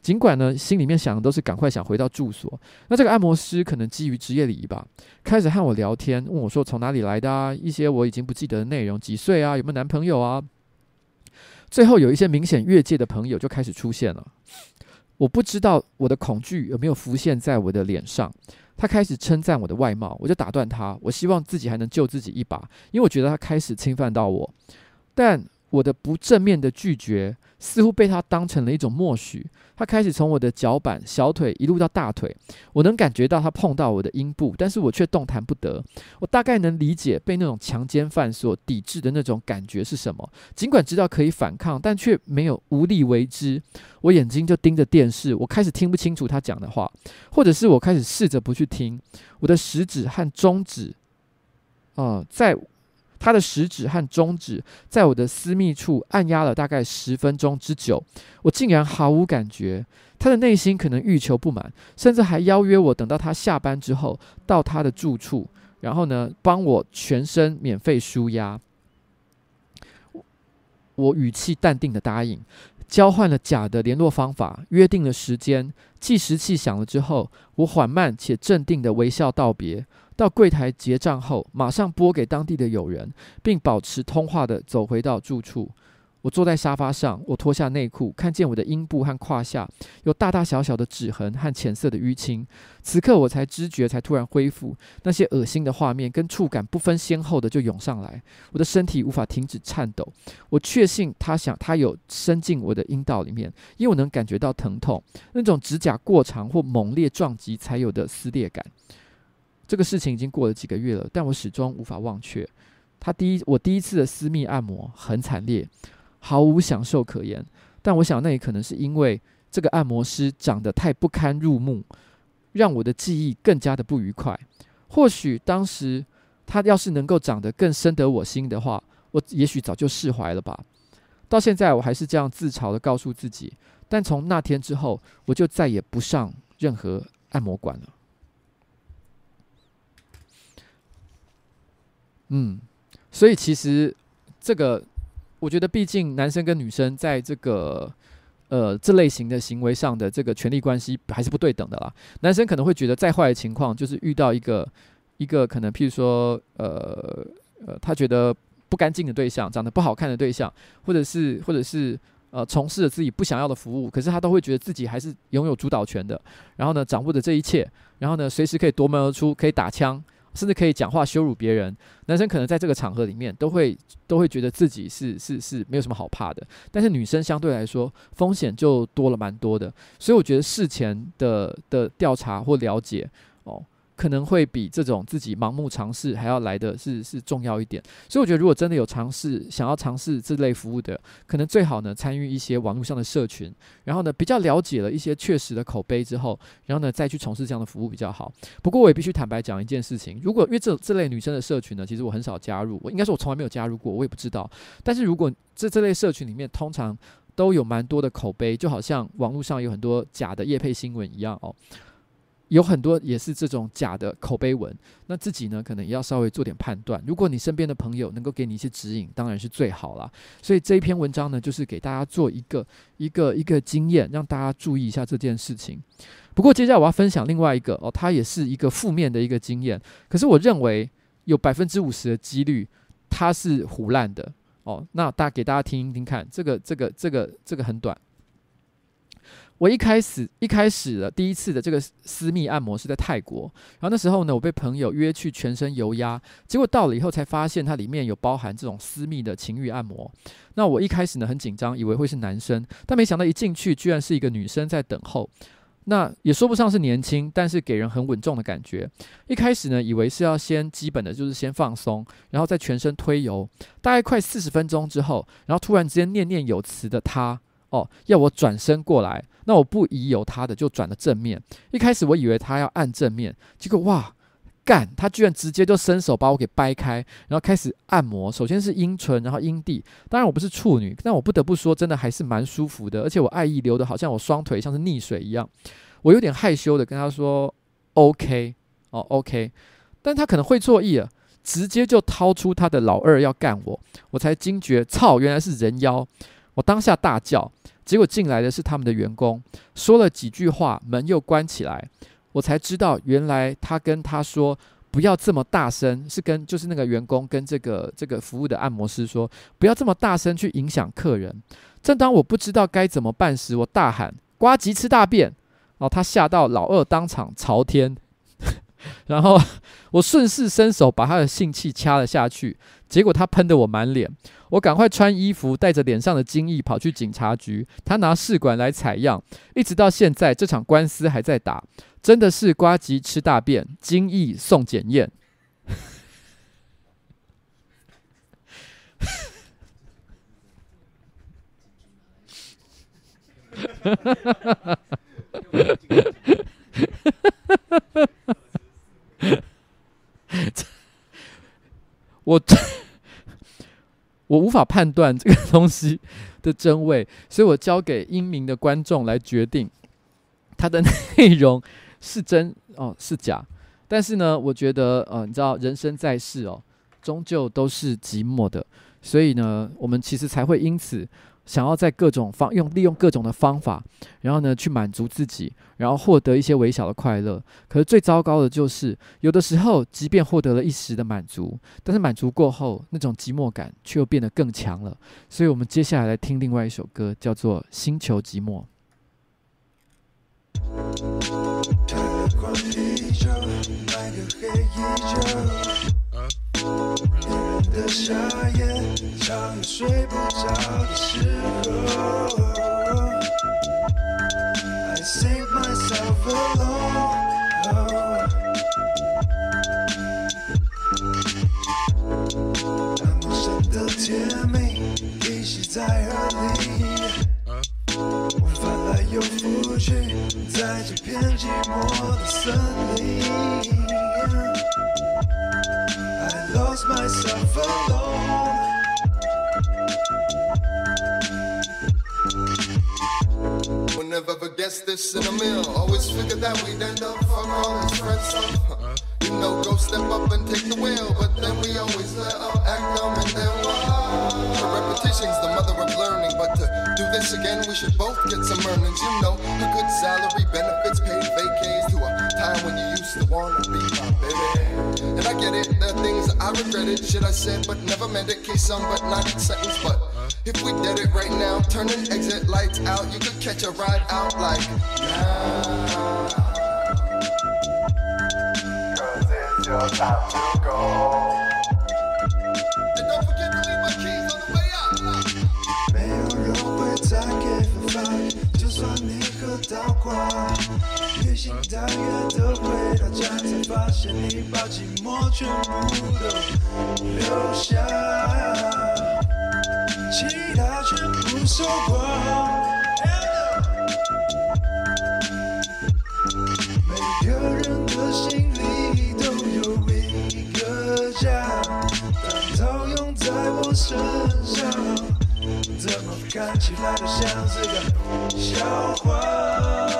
[0.04, 2.62] 尽管呢，心里面想的都是赶快想回到住所。
[2.89, 4.86] 那这个按摩师可能基于职业礼仪吧，
[5.24, 10.39] 开始和我聊天，问我说从哪里来的啊，一些我已经不记得的内容，几岁啊，有没有男朋友啊。
[11.72, 14.28] 最后有一些明显越界的朋友就开始出现了。
[15.18, 18.32] 我不知道我的恐惧有没有浮现在我的脸上。
[18.76, 20.97] 他开始称赞我的外貌，我就打断他。
[20.99, 22.57] 我希望自己还能救自己一把，
[22.91, 24.53] 因为我觉得他开始侵犯到我。
[25.14, 29.49] 但我的不正面的拒绝，似乎被他当成了一种默许。
[29.74, 32.36] 他开始从我的脚板、小腿一路到大腿，
[32.74, 35.82] 我能感觉到他碰到我的阴部，但是我却动弹不得。
[36.20, 43.61] 我大概能理解被那种强奸犯所抵制的那种感觉是什么，尽管知道可以反抗，但却没有无力为之。
[44.01, 46.91] 我眼睛就盯着电视，我开始听不清楚他讲的话，
[47.32, 48.99] 或者是我开始试着不去听。
[49.39, 50.93] 我的食指和中指，
[51.95, 52.53] 啊、在。
[53.24, 58.03] 他的食指和中指在我的私密处按压了大概十分钟之久，
[58.41, 59.86] 我竟然毫无感觉。
[60.19, 65.47] 他的内心可能欲求不满，甚至还邀约我等到他下班之后到他的住处，
[65.80, 68.59] 然后呢，帮我全身免费舒压。
[70.95, 72.38] 我语气淡定的答应，
[72.89, 75.74] 交换了假的联络方法，约定了时间。
[76.01, 79.86] 计时器响了之后，我缓慢且镇定的微笑道别。
[80.16, 83.11] 到柜台结账后，马上拨给当地的友人，
[83.41, 85.70] 并保持通话的走回到住处。
[86.22, 89.70] 我坐在沙发上，我脱下内裤，看见我的阴部和胯下
[90.03, 92.47] 有大大小小的指痕和浅色的淤青。
[92.82, 100.07] 此刻我才知觉才突然恢复，那些恶心的画面跟触感不分先后的就涌上来，我的身体无法停止颤抖。
[100.49, 105.03] 我确信他想他有伸进我的阴道里面，因为我能感觉到疼痛，
[105.34, 108.66] 那种指甲过长或猛烈撞击才有的撕裂感。
[109.68, 112.47] 这个事情已经过了几个月了，但我始终无法忘却。
[112.99, 115.68] 他第一，我第一次的私密按摩很惨烈，
[116.20, 117.43] 毫无享受可言。
[117.82, 121.84] 但我想，那也可能是因为这个按摩师长得太不堪入目，
[122.53, 124.39] 让我的记忆更加的不愉快。
[124.88, 126.05] 或许当时
[126.45, 130.57] 他要是能够长得更深得我心的话，我也许早就释怀了吧。
[131.28, 133.51] 到现在，我还是这样自嘲的告诉自己。
[133.89, 137.88] 但从那天之后，我就再也不上任何按摩馆了。
[142.30, 142.59] 嗯，
[143.11, 143.95] 所以其实
[144.39, 144.82] 这个，
[145.39, 147.91] 我觉得毕竟男生跟女生在这个
[148.47, 151.93] 呃这类型的行为上的这个权利关系还是不对等的啦。
[152.21, 154.67] 男生可能会觉得再坏的情况就是遇到一个
[155.17, 157.26] 一个可能譬如说呃
[157.67, 158.36] 呃他觉得
[158.67, 160.51] 不干净的对象，长得不好看的对象，
[160.86, 161.99] 或者是或者是
[162.32, 166.19] 呃从事了自己不想要的服务，可是他都会觉得自己还是拥有主导权的，
[166.55, 167.69] 然后呢掌握着这一切，
[167.99, 170.03] 然后呢随时可以夺门而出，可以打枪。
[170.34, 171.75] 甚至可以讲话羞辱别人，
[172.07, 173.77] 男生可能在这个场合里面都会
[174.07, 183.09] 都会觉得自己是是是没有什么好怕的，但是女生相对来说风险就多了蛮多的，所以我觉得事前的的调查或了解。
[183.96, 198.32] 可能会比这种自己盲目尝试还要来的是是重要一点，所以我觉得如果真的有尝试想要尝试这类服务的，可能最好呢参与一些网络上的社群，然后呢比较了解了一些确实的口碑之后，然后呢再去从事这样的服务比较好。
[198.62, 204.50] 不过我也必须坦白讲一件事情，如果因为这这类女生的社群呢，其实我很少加入，我应该说我从来没有加入过，我也不知道。
[204.84, 206.98] 但是如果这这类社群里面通常
[207.36, 211.56] 都有蛮多的口碑，就好像网络上有很多假的业配新闻一样哦。
[212.54, 214.72] 有很多也是这种假的口碑文，
[215.08, 217.04] 那自己呢可能也要稍微做点判断。
[217.08, 220.12] 如果你身边的朋友能够给你一些指引，当然是最好了。
[220.39, 222.64] 所以这一篇文章呢，就是给大家做一个
[222.97, 225.82] 一个一个经验，让大家注意一下这件事情。
[226.36, 229.82] 不过接下来我要分享另外一个哦，它也是一个负面的一个经验。
[230.08, 230.88] 可是我认为
[231.24, 232.68] 有百分之五十的几率
[233.10, 234.32] 它是胡烂的
[234.62, 234.86] 哦。
[234.91, 237.97] 那大给大家听一听看，这个这个这个这个很短。
[239.64, 243.43] 我一开始一开始的第一次的这个私密按摩是在泰国，
[243.80, 250.11] 然后那时候呢，我被朋友约去全身油压，结果到了以后才发现它里面有包含这种私密的情欲按摩。
[250.55, 255.30] 那我一开始呢很紧张，以为会是男生，但没想到一进去居然是一个女生在等候。
[255.86, 258.89] 那也说不上是年轻，但是给人很稳重的感觉。
[259.28, 263.47] 一开始呢，以为是要先基本的就是先放松，然后再全身推油。
[263.82, 267.39] 大概快四十分钟之后，然后突然之间念念有词的他，
[267.74, 269.24] 哦，要我转身过来。
[269.45, 271.41] 那我不疑有他的，就转了正面。
[271.71, 274.13] 一开始我以为他要按正面，结果哇，
[274.63, 274.88] 干！
[274.95, 278.32] 他居然直接就伸手把我给掰开，然后开始按摩。
[278.32, 279.84] 首先是阴唇，然后阴蒂。
[280.07, 283.01] 当然我不是处女，但我不得不说，真的还是蛮舒服的。
[283.01, 285.49] 而且我爱意流的好像我双腿像是溺水一样。
[286.03, 287.53] 我有点害羞的跟他说
[287.95, 288.53] ：“OK，
[288.91, 289.51] 哦，OK。”
[290.01, 291.09] 但他可能会错意了，
[291.43, 293.80] 直接就掏出他的老二要干我。
[294.11, 296.07] 我才惊觉，操，原来是人妖！
[296.56, 297.51] 我当下大叫。
[297.86, 299.43] 结果进来的是他们的员工，
[299.76, 301.89] 说了几句话，门又关起来，
[302.32, 304.58] 我才知道原来他跟他说
[304.89, 309.30] 不要这么大声，是跟就是那个员工跟这个这个服务的按摩师说
[309.60, 311.36] 不要这么大声去影响客人。
[311.82, 315.28] 正当我不知道该怎么办时，我大喊“呱吉吃大便”，
[315.78, 317.93] 然后他吓到老二当场朝天，
[319.07, 319.39] 然后
[319.91, 322.57] 我顺势伸手把他的性器掐了下去，
[322.88, 324.09] 结果他喷得我满脸。
[324.49, 327.67] 我赶快穿衣服，带着脸上的精液跑去警察局。
[327.84, 329.23] 他拿试管来采样，
[329.55, 331.63] 一直到现在，这场官司还在打。
[332.01, 335.11] 真的是瓜吉吃大便，精液送检验。
[352.24, 352.41] 我。
[354.28, 355.99] 我无法判断这个东西
[356.41, 359.69] 的真伪，所以我交给英明的观众来决定
[360.57, 360.82] 它的
[361.17, 361.61] 内容
[362.01, 363.45] 是真哦是假。
[363.88, 366.59] 但是呢，我觉得呃，你知道人生在世哦，
[366.99, 368.65] 终究都是寂寞的，
[369.03, 371.07] 所以呢，我们其实才会因此。
[371.46, 373.84] 想要在各种方用利用各种的方法，
[374.22, 377.44] 然后呢去满足自己，然后获得一些微小的快乐。
[377.68, 384.98] 可是最糟糕的就是，有的时候即便获得了一时的满足，但是满足过后，那种寂寞感却又变得更强了。
[385.30, 388.64] 所以，我们接下来来听另外一首歌，叫做《星球寂寞》。
[397.74, 398.13] 的夏
[398.55, 398.65] 夜，
[399.19, 400.45] 长夜睡不着
[400.78, 401.67] 的时候
[404.89, 407.09] ，I sing myself alone。
[412.99, 414.05] 那陌生的甜
[414.49, 414.55] 蜜
[415.28, 416.13] 依稀在耳
[416.59, 419.89] 里，我翻来又覆去，
[420.47, 421.71] 在这片寂寞
[422.19, 422.53] 的森
[422.97, 423.01] 林。
[426.74, 428.34] Lost myself alone.
[433.95, 435.69] We'll never forget this in a meal.
[435.78, 438.26] Always figured that we'd end up fuck all his friends.
[438.26, 438.41] So,
[439.21, 441.13] you know, go step up and take the wheel.
[441.13, 444.34] But then we always let up, act dumb, and then what?
[444.57, 446.34] The repetition's the mother of learning.
[446.41, 446.65] But to
[446.97, 448.97] do this again, we should both get some earnings.
[448.97, 453.30] You know, a good salary, benefits, paid vacays to a time when you used to
[453.30, 454.72] wanna be my baby.
[455.26, 458.30] And I get it, there are things I regretted, shit I said, but never meant
[458.30, 458.43] it.
[458.43, 459.82] Case some, but not sentence.
[459.82, 460.01] But
[460.45, 463.71] if we did it right now, turn an exit lights out, you could catch a
[463.71, 464.59] ride out like
[464.99, 466.28] now.
[468.97, 471.43] Cause it's your time to go.
[480.04, 480.28] 喝到挂。
[481.24, 481.95] 越想大越
[482.38, 482.64] 的回
[482.97, 485.72] 到家，才发现你把寂寞全部
[486.20, 486.26] 都
[487.06, 487.78] 留下，
[490.12, 490.26] 其
[490.56, 491.91] 他全部收光。
[496.89, 496.91] 每
[497.26, 501.26] 个人的心里都有一个家，
[502.22, 502.26] 但
[502.58, 503.97] 套用在我身
[504.43, 504.70] 上，
[505.80, 507.74] 怎么看起来都像是个
[508.38, 508.66] 笑
[508.97, 509.93] 话。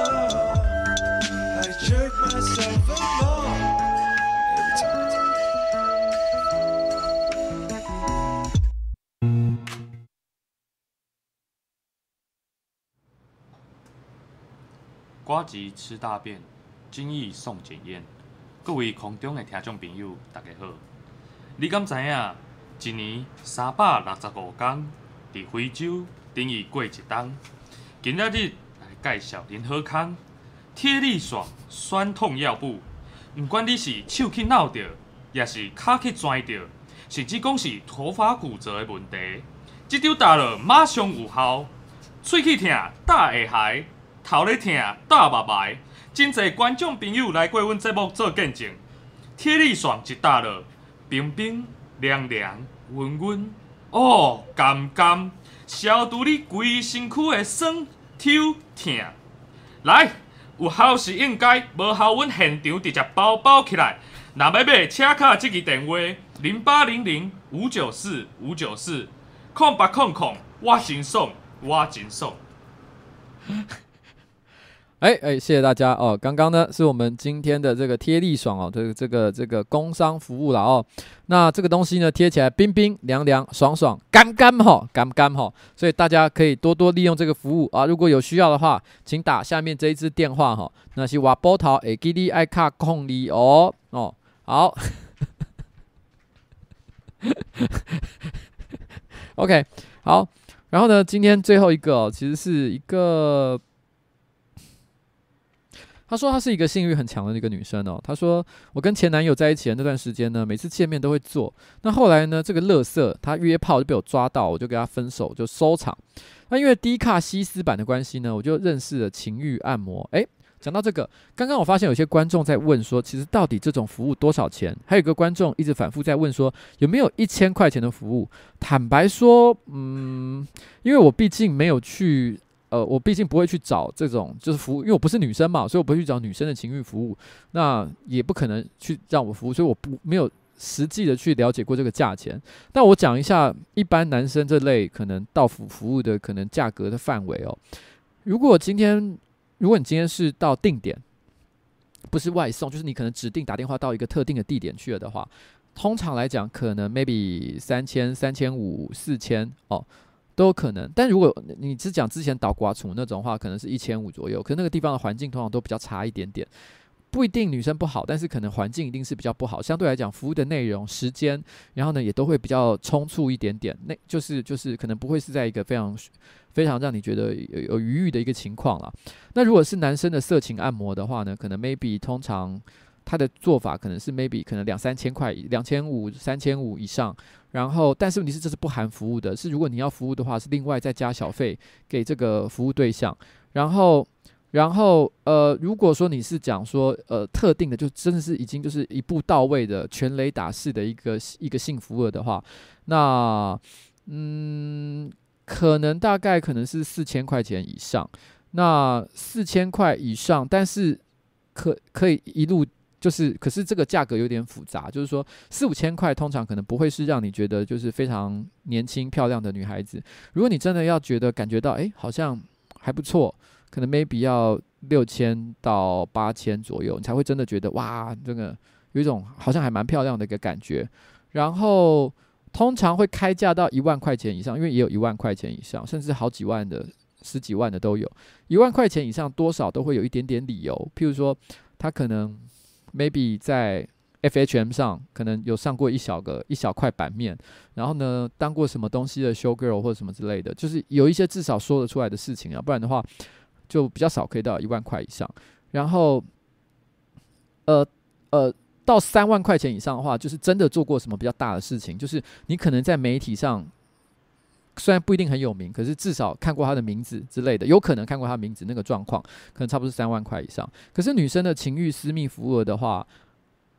[15.24, 16.42] 瓜吉吃大便，
[16.90, 18.04] 精益送检验。
[18.64, 20.74] 各位空中的听众朋友，大家好。
[21.58, 22.36] 你敢知影？
[22.82, 24.92] 一年三百六十五天，
[25.32, 26.04] 伫非洲
[26.34, 27.32] 等于过一冬。
[28.02, 30.18] 今仔日来介绍您好康
[30.74, 32.80] 贴力爽酸痛药布。
[33.36, 34.80] 不管你是手去闹着，
[35.32, 36.62] 也是脚去拽着，
[37.10, 39.42] 甚至讲是头发骨折的问题，
[39.88, 41.66] 这张打了马上有效。
[42.22, 42.70] 喙齿痛
[43.08, 43.86] 打会害，
[44.24, 44.72] 头咧痛
[45.08, 45.78] 打目睄，
[46.14, 48.72] 真侪观众朋友来过阮节目做见证。
[49.36, 50.64] 贴力爽一打了，
[51.10, 51.66] 冰冰
[52.00, 53.54] 凉凉温温，
[53.90, 55.32] 哦，甘甘
[55.66, 57.88] 消除你规身躯的酸、
[58.20, 58.30] 抽、
[58.76, 58.94] 痛。
[59.82, 60.14] 来，
[60.58, 63.98] 有效是应该，无效阮现场直接包包起来。
[64.36, 65.98] 若要买，请卡即个电话：
[66.42, 69.08] 零八零零五九四五九四，
[69.54, 71.32] 空八空空，我真爽，
[71.62, 72.34] 我真爽。
[75.04, 76.18] 哎哎，谢谢大家哦！
[76.18, 80.86] 刚刚呢是我们今天的这个贴力爽哦，这个这个这个工商服务了哦。
[81.26, 87.86] 那这个东西呢贴起来冰冰凉凉爽爽干干哈干干哈，所以大家可以多多利用这个服务啊。
[87.86, 90.72] 如果有需要的话，请打下面这一支电话哈。
[90.96, 94.74] 那是瓦波桃诶，给你爱卡控你哦哦好。
[99.36, 99.66] OK
[100.04, 100.26] 好，
[100.70, 103.60] 然后呢，今天最后一个哦，其实是一个。
[106.14, 108.00] 她说她是一个性欲很强的一个女生哦。
[108.04, 111.52] 她说我跟前男友在一起的那段时间呢，每次见面都会做。
[111.82, 115.98] 那后来呢，这个乐色他约炮就被我抓到，我就跟他分手，就收场。
[116.50, 120.08] 那因为低卡西斯版的关系呢，我就认识了情欲按摩。
[120.12, 120.24] 诶，
[120.60, 124.78] 讲到这个，刚刚我发现有些观众在问说，其实到底这种服务多少钱？
[124.86, 128.30] 还有个观众一直反复在问说，有没有一千块钱的服务？
[128.60, 130.48] 坦白说，嗯，
[130.84, 132.40] 因为我毕竟没有去。
[132.74, 137.16] 呃，我毕竟不会去找这种就是服务，因为我不是女生嘛，所以我不会去找女生的情欲服务，
[137.52, 142.42] 那也不可能去让我服务，所以我不没有实际的去了解过这个价钱。
[142.72, 147.56] 但我讲一下，一般男生这类可能到服服务的可能价格的范围哦。
[148.24, 149.16] 如果今天，
[149.60, 150.98] 如果你今天是到定点，
[152.10, 155.30] 不是外送，就是你可能指定打电话到一个特定的地点去了的话，
[155.76, 159.86] 通常来讲，可能 maybe 三千、三千五、四千哦。
[160.36, 164.42] 都有可能，但如果你只讲之前倒挂处那种话，可能是一千五左右。
[164.42, 166.48] 可是那个地方的环境通常都比较差一点点，
[167.12, 169.62] 不一定女生不好，但是可能环境一定是比较不好。
[169.62, 171.42] 相对来讲，服务的内容、时间，
[171.76, 173.78] 然后呢也都会比较匆促一点点。
[173.86, 175.96] 那就是就是可能不会是在一个非常
[176.54, 178.92] 非常让你觉得有有余裕的一个情况了。
[179.36, 182.60] 那如果是男生的色情按摩的话呢，可能 maybe 通常
[183.06, 187.16] 他的做法可能是 maybe 可能两三千块，两千五、三千五以上。
[187.52, 191.56] 然后，但是问题是这是不含服务的，是如果你要服务的话，是另外再加小费
[191.88, 193.16] 给这个服务对象。
[193.52, 194.04] 然后，
[194.50, 202.44] 然后呃，如果说你是讲说呃特定的，就真的是已经就是一步到位的全雷打式的一个一个性服务的话，
[202.86, 203.56] 那
[204.08, 205.12] 嗯，
[205.46, 208.10] 可能大概可能是四千块钱以上。
[208.56, 211.00] 那四千块以上，但是
[211.54, 212.66] 可可以一路。
[213.04, 220.02] 就是，可是这个价格有点复杂，就是说四五千块通常可能不会是让你觉得就是非常年轻漂亮的女孩子。
[220.32, 222.42] 如果你真的要觉得感觉到，诶，好像
[222.80, 223.36] 还不错，
[223.70, 228.58] 可能 maybe 要六千到八千左右，你才会真的觉得哇，这个
[228.94, 230.90] 有一种好像还蛮漂亮的一个感觉。
[231.32, 232.10] 然后
[232.54, 236.88] 通常会开价到一万块钱以上，因为也有一万块钱以上，甚至好几万的、
[237.22, 238.10] 十几万的都有。
[238.48, 241.38] 一万块钱以上多少都会有一点点理由，譬如说
[241.78, 242.40] 他可能。
[242.96, 243.88] Maybe 在
[244.22, 247.38] FHM 上可能有上过一小个一小块版面，
[247.74, 253.04] 然后呢，当过什么东西的 show girl 或者什么之类的，就是有一些至少说得出来的事情啊，不然的话
[253.68, 255.30] 就比较少可以到一万块以上。
[255.72, 256.24] 然后，
[257.66, 257.86] 呃
[258.30, 258.54] 呃，
[258.86, 263.66] 到三万块钱以上的话，就是真的做过什么比较大的事情，就是你可能在媒体上。
[264.78, 268.66] 虽然不一定很有名，可是至少看过他的名字之类的，有可能看过他的名字。
[268.68, 269.22] 那个状况
[269.54, 270.68] 可能差不多是三万块以上。
[270.94, 273.06] 可是女生的情欲私密服务的话，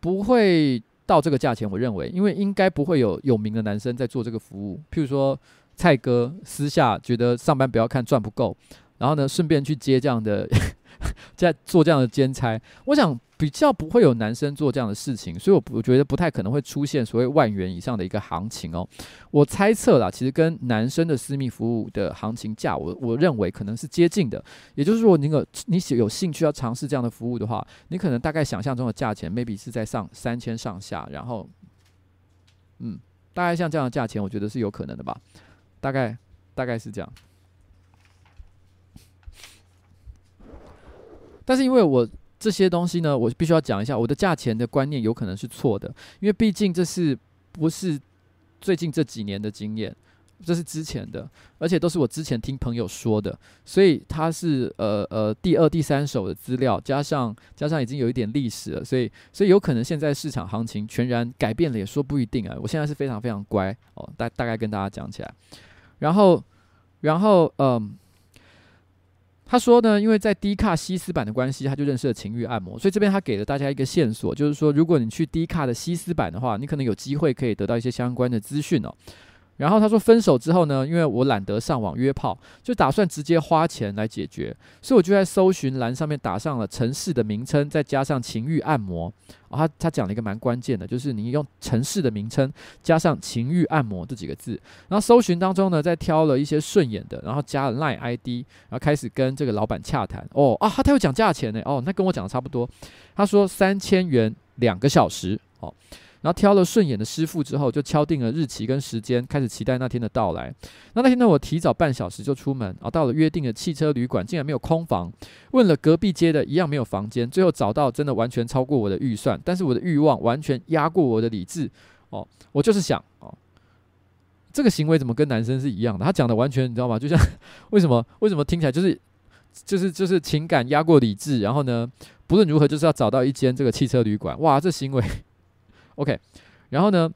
[0.01, 1.68] 不会到这个价钱。
[1.70, 4.80] 我认为，因为应该不会有有名的男生在做这个服务。
[4.90, 5.38] 譬如说
[5.74, 8.57] 蔡哥私下觉得上班不要看赚不够，
[8.99, 10.49] 然后呢顺便去接这样的。
[11.36, 18.88] 在做这样的兼差，我 想比较不会有男生做这样的事情，所以我我觉得不太可能会出现所谓万元以上的一个行情哦。
[19.30, 24.42] 我猜测啦，其实跟男生的私密服务的行情价，我我认为可能是接近的。
[24.76, 31.47] 也就是说，你有你有兴趣要尝试这样的服务的话，你可能大概想象中的价钱，maybe 是在上三千上下，然后，
[32.78, 32.99] 嗯，
[33.34, 35.20] 大概像这样的价钱，我觉得是有可能的吧，
[35.82, 36.16] 大概
[36.55, 37.12] 大概是这样。
[41.45, 42.09] 但是因为我
[42.45, 45.88] 这些东西呢，我必须要讲一下，我的价钱的观念有可能是错的，
[46.20, 47.18] 因为毕竟这是
[47.53, 47.99] 不是
[48.61, 49.97] 最近这几年的经验，
[50.45, 51.26] 这是之前的，
[51.57, 53.34] 而且都是我之前听朋友说的，
[53.64, 62.55] 所以它是呃呃第二、第三手的资料，加上加上已经有一点历史了，所以所以有可能现在市场行情全然改变了，也说不一定啊。
[62.61, 65.34] 我现在是非常非常乖哦，大大概跟大家讲起来，
[66.01, 66.45] 然后
[67.01, 67.97] 然后嗯。
[69.55, 78.92] 他说呢，因为在低卡西斯版的关系，他就认识了情欲按摩，所以这边他给了大家一个线索，就是说，如果你去低卡的西斯版的话，你可能有机会可以得到一些相关的资讯哦。
[79.57, 89.12] 然后他说，分手之后呢，因为我懒得上网约炮，就打算直接花钱来解决，所以我就在搜寻栏上面打上了城市的名称，再加上情欲按摩。
[89.50, 92.52] 他他讲了一个蛮关键的，就是你用城市的名称
[92.82, 100.28] 加上情欲按摩这几个字，然后搜寻当中呢，再挑了一些顺眼的，然后加了 Line ID，然后开始跟这个老板洽谈。
[100.32, 102.68] 哦啊，他他有讲价钱呢，哦，那跟我讲的差不多。
[103.14, 105.72] 他说三千元两个小时，哦。
[106.25, 110.51] 然后挑了顺眼的师傅之后，就敲定了日期跟时间，开始期待那天的到来。
[110.95, 115.12] 那那天呢，我提早半小时就出门，啊，到了约定的汽车旅馆，竟然没有空房。
[115.51, 117.29] 问了隔壁街的，一样没有房间。
[117.29, 121.70] 最后找到，真的完全超过我的预算，但是我的欲望完全压过我的理智。
[122.09, 123.37] 哦，我就是想，哦，
[124.51, 126.07] 这个行为怎么跟男生是一样的？
[126.07, 126.99] 他讲的完全，你知道吗？
[126.99, 127.18] 就像
[127.68, 128.03] 为什么？
[128.20, 128.99] 为什么听起来就是
[129.66, 131.41] 就是就是情感压过理智？
[131.41, 131.87] 然后呢，
[132.27, 134.41] 不论如何，就是要找到一间这个汽车旅馆。
[134.41, 135.05] 哇，这行为。
[135.97, 136.18] OK，
[136.70, 137.11] 然后呢，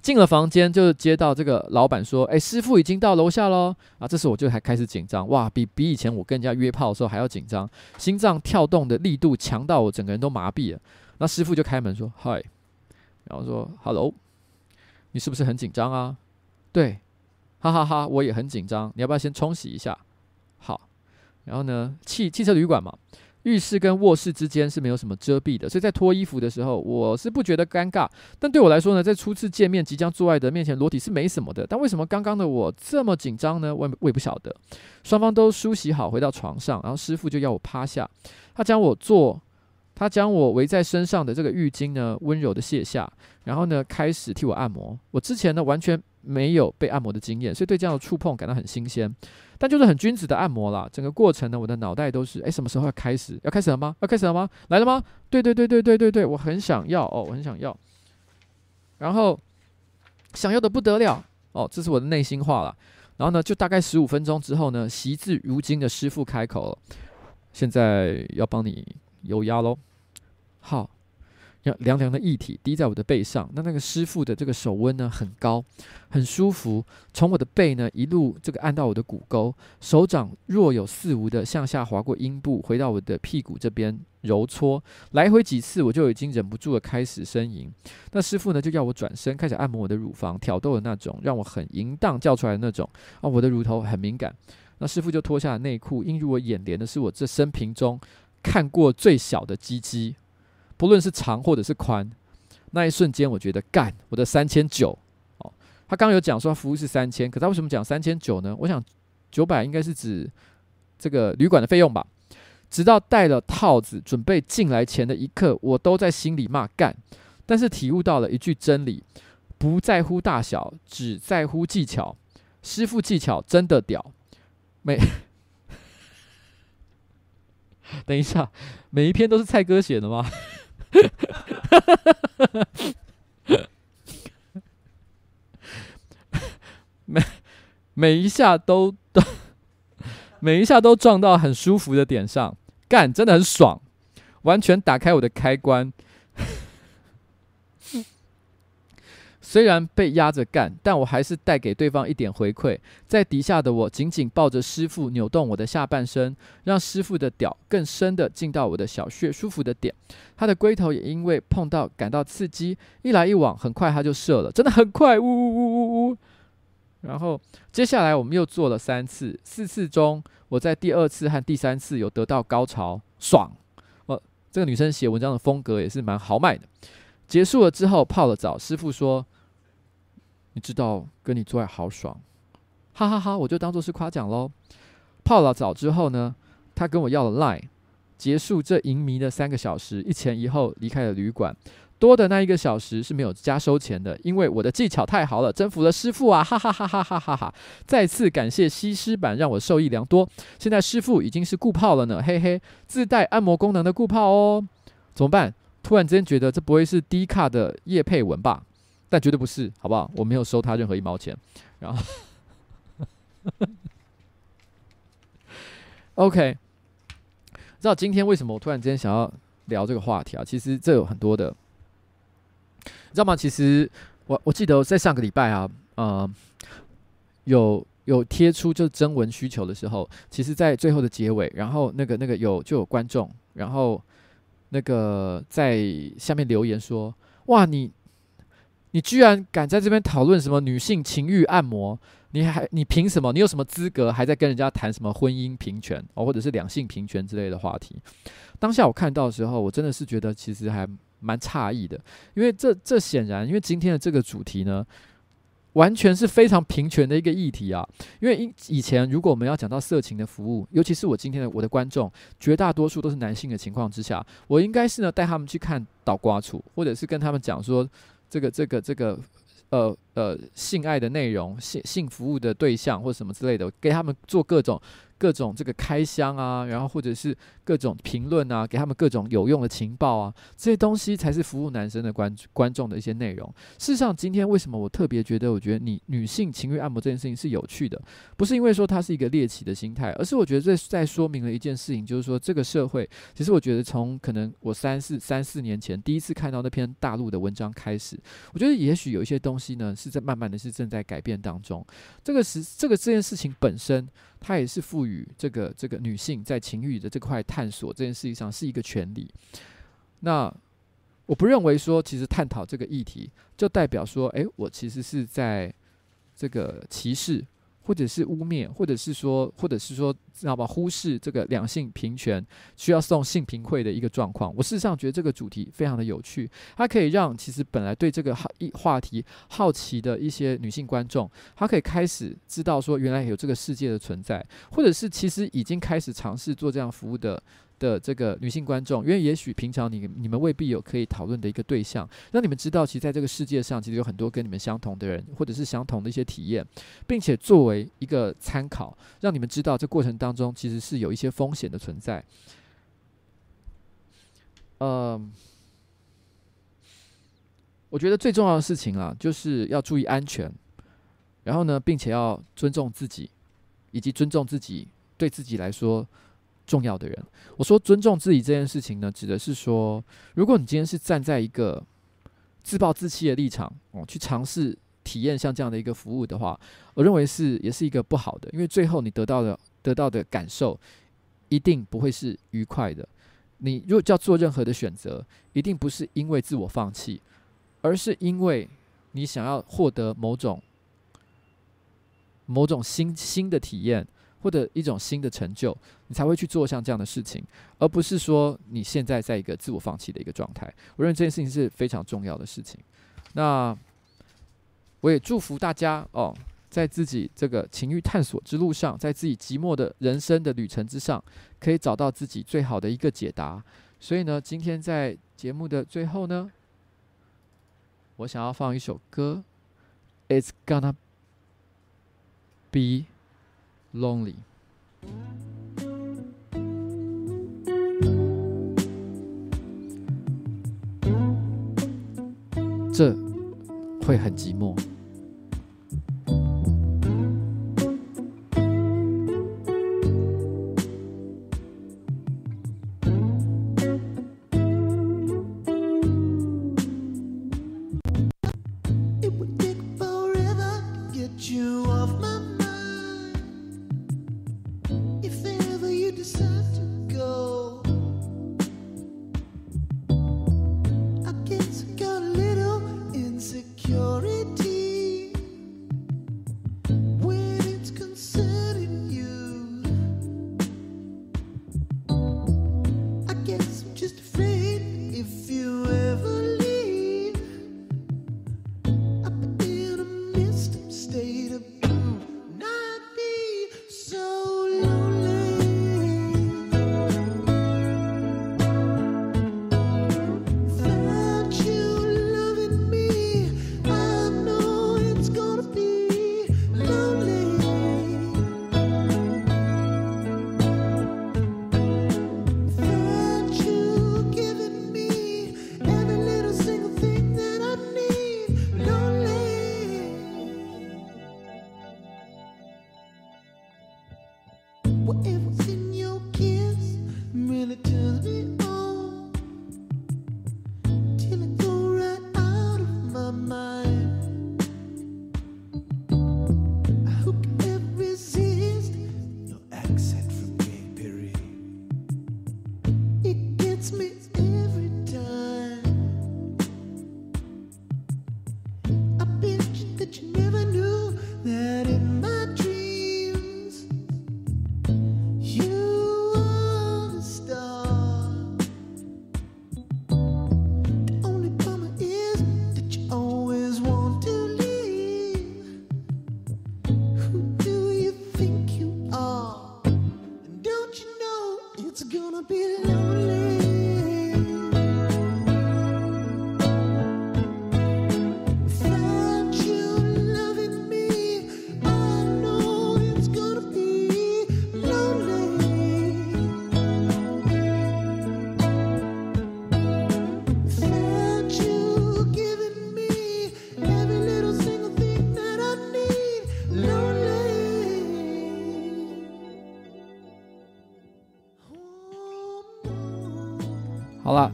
[0.00, 7.68] 进了房间就接到这个老板说：“哎，师傅已经到楼下喽。”啊，这时我就还开始紧张，哇，比比以前我跟人家约炮的时候还要紧张，
[7.98, 10.80] 心脏跳动的力度强到我整个人都麻痹了。
[11.18, 12.42] 那师傅就开门说：“嗨。”
[13.24, 14.12] 然后说：“Hello，
[15.12, 16.16] 你是不是很紧张啊
[16.72, 16.98] ？”“对。
[17.60, 18.92] ”“哈哈哈，我也很紧张。
[18.96, 19.96] 你要不要先冲洗一下
[20.58, 20.88] ？”“好。”
[21.44, 22.92] 然后呢，汽汽车旅馆嘛。
[23.44, 28.08] 浴室跟卧室之间是没有什么遮蔽的，所以在脱衣服的时候，我是不觉得尴尬。
[28.38, 31.66] 但对我来说呢，在初次见面、即将做爱的面前裸体是没什么的。
[31.66, 33.74] 但为什么刚刚的我这么紧张呢？
[33.74, 34.54] 我也我也不晓得。
[35.02, 38.08] 双方都梳洗好，回到床上，然后师傅就要我趴下，
[38.54, 39.40] 他将我做。
[40.02, 43.08] 他将我围在身上的这个浴巾呢，温柔的卸下，
[43.44, 44.98] 然后呢，开始替我按摩。
[45.12, 49.14] 我之前呢，完全没有被按摩的经验，所以对这样的触碰感到很新鲜。
[49.58, 50.88] 但就是很君子的按摩啦。
[50.92, 53.38] 整个过程呢，我的脑袋都是：哎，什么时候要开始？
[53.44, 53.94] 要开始了吗？
[54.00, 54.50] 要开始了吗？
[54.70, 55.00] 来了吗？
[55.30, 57.78] 对对对对对对对，我很想要哦，我很想要。
[58.98, 59.38] 然后
[60.34, 62.76] 想要的不得了哦，这是我的内心话了。
[63.18, 66.78] 然后呢，就大概十五分钟之后呢，习字如金的师傅开口了：
[67.52, 68.84] 现在要帮你。
[69.24, 69.78] 有压喽，
[70.64, 70.88] 好，
[71.64, 73.50] 让凉凉的液体滴在我的背上。
[73.52, 75.62] 那那个师傅的这个手温呢，很高，
[76.08, 76.84] 很舒服。
[77.12, 87.70] 从我的背呢，一路这个按到我的骨沟，手掌若有似无的向下滑过阴部，回到我的屁股这边揉搓，来回几次，我就已经忍不住的开始呻吟。
[88.12, 92.88] 那师傅呢，就要我转身，开始按摩我的乳房，挑逗的那种，让我很淫荡叫出来的那种。
[93.20, 94.34] 啊，我的乳头很敏感。
[94.78, 98.00] 那师傅就脱下了内裤，映入我眼帘的是我这生平中。
[98.42, 100.16] 看过最小的鸡鸡，
[100.82, 102.10] 不论是长或者是宽，
[102.72, 104.98] 那一瞬间我觉得干我的三千九
[105.38, 105.52] 哦。
[105.86, 108.52] 他刚刚有讲说服务是三千，可他为什么讲三千九呢？
[108.58, 108.84] 我想
[109.30, 110.28] 九百应该是指
[110.98, 112.04] 这个旅馆的费用吧。
[112.68, 116.92] 直到戴了套子准备进来前的一刻，我都在心里骂干，
[117.46, 119.04] 但是体悟到了一句真理：
[119.58, 122.16] 不在乎大小，只在乎技巧。
[122.60, 124.12] 师傅技巧真的屌，
[124.82, 124.98] 每。
[128.04, 128.50] 等一下，
[128.90, 130.28] 每一篇都是蔡哥写的吗？
[137.06, 137.22] 每
[137.94, 139.22] 每一下都都
[140.40, 142.56] 每一下都撞到很舒服的点上，
[142.88, 143.80] 干真的很爽，
[144.42, 145.92] 完全打开我的开关。
[149.52, 152.78] 虽然被压着干，但我还是带给对方一点回馈。
[153.06, 156.34] 在底下的我紧紧抱着师傅，扭动我的下半身，
[156.64, 159.94] 让师傅的屌更深的进到我的小穴，舒服的点。
[160.38, 166.16] 他的龟头也因为碰到感到刺激，一来一往，很快他就射了，真的很快，呜呜呜呜呜。
[167.02, 167.38] 然后
[167.70, 173.52] 接下来我们又做了三次，四次中，我在第二次和第三次有得到高潮，爽。
[174.06, 174.18] 哦，
[174.50, 176.66] 这个女生写文章的风格也是蛮豪迈的。
[177.28, 179.26] 结束了之后泡了澡，师傅说。
[180.54, 182.14] 你知道跟你做爱好爽，
[182.94, 183.38] 哈哈哈！
[183.38, 184.50] 我就当做是夸奖喽。
[185.24, 186.34] 泡了澡之后呢，
[186.74, 187.62] 他跟我要了 line，
[188.18, 191.56] 结束这淫迷的三个小时，一前一后离开了旅馆。
[191.98, 196.42] 多的那一个小时是没有加收钱的，因为我的技巧太好了，征服了师傅啊！
[196.42, 197.54] 哈哈哈哈哈哈哈！
[197.86, 200.28] 再次感谢西施版，让我受益良多。
[200.58, 204.64] 现在师傅已经是固泡了呢，嘿嘿，自带按摩功能的固泡哦。
[205.14, 205.54] 怎么办？
[205.80, 208.64] 突然之间觉得这不会是低卡的叶配文吧？
[209.12, 210.10] 但绝对不是，好不好？
[210.16, 211.36] 我没有收他任何一毛钱。
[211.78, 212.02] 然后，
[216.16, 216.56] OK，
[217.78, 219.30] 知道今天为什么我突然之间想要
[219.66, 220.42] 聊这个话题啊？
[220.42, 221.54] 其实这有很多的，
[222.86, 223.36] 你知道吗？
[223.36, 223.90] 其实
[224.26, 226.30] 我我记得在上个礼拜啊，呃，
[227.44, 227.86] 有。
[228.06, 234.02] 有贴出就征文需求的时候，其实，在最后的结尾，然后那个那个有就有观众，然后
[234.70, 235.78] 那个在
[236.18, 237.14] 下面留言说
[237.46, 237.88] ：“哇，你
[238.92, 241.98] 你居然敢在这边讨论什么女性情欲按摩？
[242.30, 243.32] 你还你凭什么？
[243.32, 247.96] 你有什么资格还在跟人家谈什么婚姻平权哦，或者是两性平权之类的话题？”
[248.58, 250.88] 当下我看到的时候，我真的是觉得其实还
[251.20, 252.00] 蛮诧异的，
[252.34, 254.86] 因为这这显然，因为今天的这个主题呢。
[255.74, 257.82] 完全是非常平权的一个议题啊！
[258.20, 267.88] 因为以以前，如果我们要讲到色情的服务，尤其是我今天的我的观众，绝大多数都是男性的情况之下，我应该是呢带他们去看倒瓜处，或者是跟他们讲说
[268.32, 269.18] 这个这个这个
[269.68, 274.80] 呃呃性爱的内容、性性服务的对象或什么之类的，给他们做各种。
[275.18, 277.32] 各种这个开箱啊，然后或者是
[277.62, 283.48] 各种评论啊，给他们各种有用的情报啊，这些东西才是服务男生的观观众的一些内容。
[283.78, 288.02] 事实上，今天为什么我特别觉得，我觉得你女性情欲按摩这件事情是有趣的，
[288.36, 298.18] 不是因为说它是一个猎奇的心态，而是我觉得这在说明了一件事情，就是说这个社会，其实我觉得从可能我三四三四年前第一次看到那篇大陆的文章开始，
[298.52, 301.86] 我觉得也许有一些东西呢是在慢慢的是正在改变当中。
[302.24, 304.08] 这个是这个这件事情本身。
[304.44, 309.32] 它也是赋予这个这个女性在情欲的这块探索这件事情上是一个权利。
[310.18, 310.52] 那
[311.26, 315.72] 我不认为说，其实探讨这个议题就代表说，诶，我其实是在
[316.34, 317.46] 这个歧视。
[317.82, 320.66] 或者是污蔑，或者是说，或者是说，知道吧？
[320.66, 322.44] 忽视这个两性平权
[322.76, 324.54] 需要送性平会的一个状况。
[324.56, 337.42] 我事实上觉得这个主题非常的有趣，它可以让其实本来对这个好一话题好奇的一些女性观众，她可以开始知道说，原来有这个世界的存在，或者是其实已经开始尝试做这样服务的。
[337.82, 346.64] 的这个女性观众，因为也许平常你你们未必有可以讨论的一个对象，让你们知道，其实在这个世界上，其实有很多跟你们相同的人，或者是相同的一些体验，
[347.08, 352.24] 并且作为一个参考，让你们知道这过程当中其实是有一些风险的存在。
[354.78, 355.32] 嗯，
[357.90, 360.48] 我觉得最重要的事情啊，就是要注意安全，
[361.42, 363.28] 然后呢，并且要尊重自己，
[363.90, 364.86] 以及尊重自己
[365.18, 366.06] 对自己来说。
[366.66, 367.24] 重要的人，
[367.56, 370.02] 我说尊重自己这件事情呢，指的是说，
[370.34, 371.82] 如果你今天是站在一个
[372.62, 376.58] 自暴自弃的立场哦，去尝试体验像这样的一个服务的话，
[376.94, 380.78] 我认为是也是一个不好的，因为最后你得到的得到的感受
[381.48, 383.06] 一定不会是愉快的。
[383.58, 387.20] 你如果要做任何的选择，一定不是因为自我放弃，
[387.80, 388.68] 而是因为
[389.12, 390.62] 你想要获得某种
[392.46, 394.06] 某种新新的体验。
[394.42, 395.76] 或者一种新的成就，
[396.08, 397.42] 你才会去做像这样的事情，
[397.78, 400.66] 而不是说你现在在一个自我放弃的一个状态。
[400.96, 402.80] 我认为这件事情是非常重要的事情。
[403.34, 403.76] 那
[405.00, 406.34] 我也祝福大家哦，
[406.68, 411.22] 在自己这个情欲探索之路上，在自己寂寞的人生的旅程之上，
[411.60, 413.62] 可以找到自己最好的一个解答。
[414.00, 416.50] 所以呢，今天在节目的最后呢，
[418.16, 419.44] 我想要放一首歌
[420.28, 420.94] ，It's gonna
[422.70, 423.11] be。
[423.94, 424.34] Lonely，
[432.90, 433.14] 这
[434.06, 434.74] 会很寂寞。